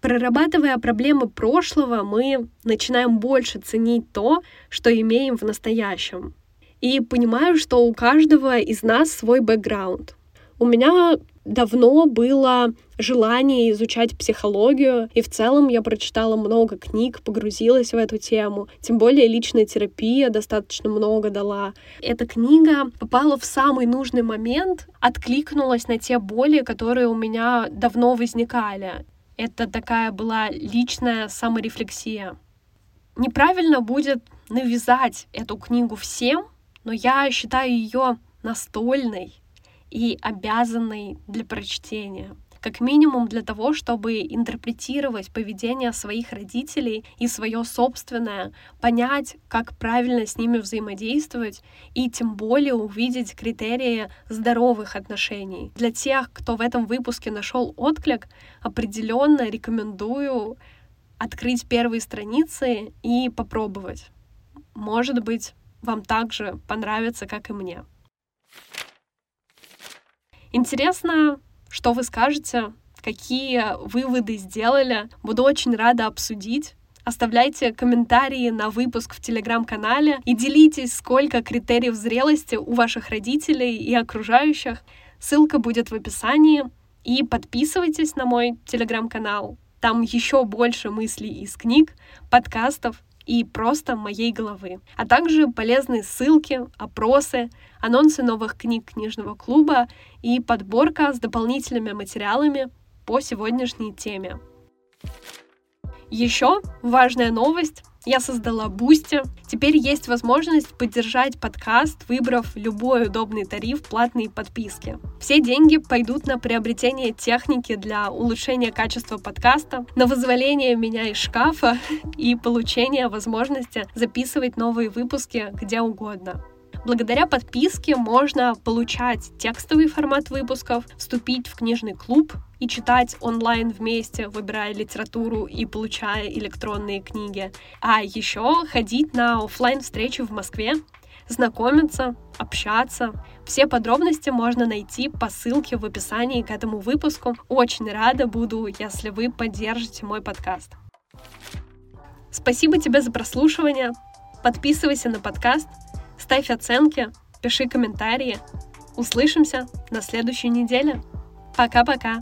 Прорабатывая 0.05 0.77
проблемы 0.77 1.27
прошлого, 1.27 2.03
мы 2.03 2.47
начинаем 2.63 3.17
больше 3.17 3.57
ценить 3.57 4.11
то, 4.13 4.43
что 4.69 4.95
имеем 4.95 5.35
в 5.35 5.41
настоящем. 5.41 6.35
И 6.79 6.99
понимаю, 6.99 7.57
что 7.57 7.83
у 7.83 7.91
каждого 7.91 8.59
из 8.59 8.83
нас 8.83 9.09
свой 9.09 9.39
бэкграунд. 9.39 10.15
У 10.59 10.67
меня 10.67 11.17
давно 11.43 12.05
было 12.05 12.71
желание 12.99 13.71
изучать 13.71 14.15
психологию, 14.15 15.09
и 15.15 15.23
в 15.23 15.29
целом 15.31 15.69
я 15.69 15.81
прочитала 15.81 16.35
много 16.35 16.77
книг, 16.77 17.23
погрузилась 17.23 17.91
в 17.91 17.97
эту 17.97 18.19
тему. 18.19 18.67
Тем 18.81 18.99
более 18.99 19.27
личная 19.27 19.65
терапия 19.65 20.29
достаточно 20.29 20.87
много 20.87 21.31
дала. 21.31 21.73
Эта 22.03 22.27
книга 22.27 22.91
попала 22.99 23.39
в 23.39 23.43
самый 23.43 23.87
нужный 23.87 24.21
момент, 24.21 24.87
откликнулась 24.99 25.87
на 25.87 25.97
те 25.97 26.19
боли, 26.19 26.59
которые 26.59 27.07
у 27.07 27.15
меня 27.15 27.69
давно 27.71 28.13
возникали. 28.13 29.03
Это 29.37 29.67
такая 29.67 30.11
была 30.11 30.49
личная 30.49 31.27
саморефлексия. 31.27 32.37
Неправильно 33.15 33.81
будет 33.81 34.23
навязать 34.49 35.27
эту 35.33 35.57
книгу 35.57 35.95
всем, 35.95 36.47
но 36.83 36.91
я 36.91 37.29
считаю 37.31 37.71
ее 37.71 38.17
настольной 38.43 39.33
и 39.89 40.17
обязанной 40.21 41.17
для 41.27 41.45
прочтения 41.45 42.35
как 42.65 42.81
минимум 42.81 43.27
для 43.27 43.43
того, 43.43 43.73
чтобы 43.73 44.21
интерпретировать 44.21 45.31
поведение 45.31 45.93
своих 45.93 46.31
родителей 46.31 47.05
и 47.19 47.27
свое 47.27 47.63
собственное, 47.63 48.53
понять, 48.81 49.37
как 49.47 49.77
правильно 49.77 50.25
с 50.25 50.35
ними 50.35 50.57
взаимодействовать 50.57 51.61
и 51.93 52.09
тем 52.09 52.35
более 52.35 52.73
увидеть 52.73 53.35
критерии 53.35 54.09
здоровых 54.29 54.95
отношений. 54.95 55.71
Для 55.75 55.91
тех, 55.91 56.31
кто 56.33 56.55
в 56.55 56.61
этом 56.61 56.87
выпуске 56.87 57.29
нашел 57.29 57.75
отклик, 57.77 58.27
определенно 58.61 59.47
рекомендую 59.47 60.57
открыть 61.19 61.67
первые 61.67 62.01
страницы 62.01 62.93
и 63.03 63.29
попробовать. 63.29 64.09
Может 64.73 65.19
быть, 65.19 65.53
вам 65.83 66.01
также 66.01 66.59
понравится, 66.67 67.27
как 67.27 67.51
и 67.51 67.53
мне. 67.53 67.85
Интересно, 70.51 71.39
что 71.75 71.91
вы 71.91 72.03
скажете? 72.03 72.71
Какие 73.03 73.75
выводы 73.85 74.37
сделали? 74.37 75.09
Буду 75.23 75.43
очень 75.43 75.75
рада 75.75 76.05
обсудить. 76.05 76.73
Оставляйте 77.03 77.73
комментарии 77.73 78.49
на 78.49 78.69
выпуск 78.69 79.13
в 79.13 79.19
телеграм-канале 79.19 80.21
и 80.23 80.33
делитесь, 80.33 80.93
сколько 80.93 81.43
критериев 81.43 81.93
зрелости 81.93 82.55
у 82.55 82.73
ваших 82.75 83.09
родителей 83.09 83.75
и 83.75 83.93
окружающих. 83.93 84.83
Ссылка 85.19 85.59
будет 85.59 85.91
в 85.91 85.93
описании. 85.93 86.63
И 87.03 87.23
подписывайтесь 87.23 88.15
на 88.15 88.23
мой 88.23 88.57
телеграм-канал. 88.65 89.57
Там 89.81 90.01
еще 90.01 90.45
больше 90.45 90.91
мыслей 90.91 91.41
из 91.41 91.57
книг, 91.57 91.93
подкастов 92.31 93.03
и 93.25 93.43
просто 93.43 93.95
моей 93.95 94.31
головы, 94.31 94.79
а 94.95 95.05
также 95.05 95.47
полезные 95.47 96.03
ссылки, 96.03 96.61
опросы, 96.77 97.49
анонсы 97.81 98.23
новых 98.23 98.57
книг 98.57 98.91
книжного 98.93 99.35
клуба 99.35 99.87
и 100.21 100.39
подборка 100.39 101.13
с 101.13 101.19
дополнительными 101.19 101.91
материалами 101.91 102.69
по 103.05 103.19
сегодняшней 103.19 103.93
теме. 103.93 104.39
Еще 106.09 106.61
важная 106.81 107.31
новость. 107.31 107.83
Я 108.05 108.19
создала 108.19 108.69
Boosty. 108.69 109.21
Теперь 109.47 109.77
есть 109.77 110.07
возможность 110.07 110.69
поддержать 110.77 111.39
подкаст, 111.39 112.07
выбрав 112.07 112.55
любой 112.55 113.07
удобный 113.07 113.45
тариф 113.45 113.81
платной 113.81 114.29
подписки. 114.29 114.99
Все 115.19 115.41
деньги 115.41 115.77
пойдут 115.77 116.27
на 116.27 116.37
приобретение 116.37 117.11
техники 117.11 117.75
для 117.75 118.11
улучшения 118.11 118.71
качества 118.71 119.17
подкаста, 119.17 119.85
на 119.95 120.05
вызволение 120.05 120.75
меня 120.75 121.09
из 121.09 121.17
шкафа 121.17 121.79
и 122.17 122.35
получение 122.35 123.07
возможности 123.07 123.87
записывать 123.95 124.55
новые 124.55 124.89
выпуски 124.89 125.49
где 125.53 125.81
угодно. 125.81 126.43
Благодаря 126.85 127.25
подписке 127.25 127.95
можно 127.95 128.53
получать 128.53 129.35
текстовый 129.39 129.87
формат 129.87 130.29
выпусков, 130.29 130.85
вступить 130.97 131.47
в 131.47 131.55
книжный 131.55 131.93
клуб 131.93 132.33
и 132.59 132.67
читать 132.67 133.17
онлайн 133.21 133.71
вместе, 133.71 134.27
выбирая 134.27 134.71
литературу 134.71 135.45
и 135.47 135.65
получая 135.65 136.27
электронные 136.27 137.01
книги. 137.01 137.51
А 137.81 138.03
еще 138.03 138.67
ходить 138.67 139.15
на 139.15 139.43
офлайн 139.43 139.81
встречи 139.81 140.21
в 140.21 140.29
Москве, 140.29 140.73
знакомиться, 141.27 142.15
общаться. 142.37 143.13
Все 143.47 143.65
подробности 143.65 144.29
можно 144.29 144.67
найти 144.67 145.09
по 145.09 145.29
ссылке 145.29 145.77
в 145.77 145.85
описании 145.85 146.43
к 146.43 146.51
этому 146.51 146.77
выпуску. 146.77 147.33
Очень 147.49 147.91
рада 147.91 148.27
буду, 148.27 148.67
если 148.67 149.09
вы 149.09 149.31
поддержите 149.31 150.05
мой 150.05 150.21
подкаст. 150.21 150.73
Спасибо 152.29 152.77
тебе 152.77 153.01
за 153.01 153.11
прослушивание. 153.11 153.91
Подписывайся 154.43 155.09
на 155.09 155.19
подкаст— 155.19 155.67
Ставь 156.25 156.49
оценки, 156.49 157.11
пиши 157.39 157.69
комментарии. 157.69 158.39
Услышимся 158.95 159.67
на 159.91 160.01
следующей 160.01 160.49
неделе. 160.49 161.03
Пока-пока. 161.55 162.17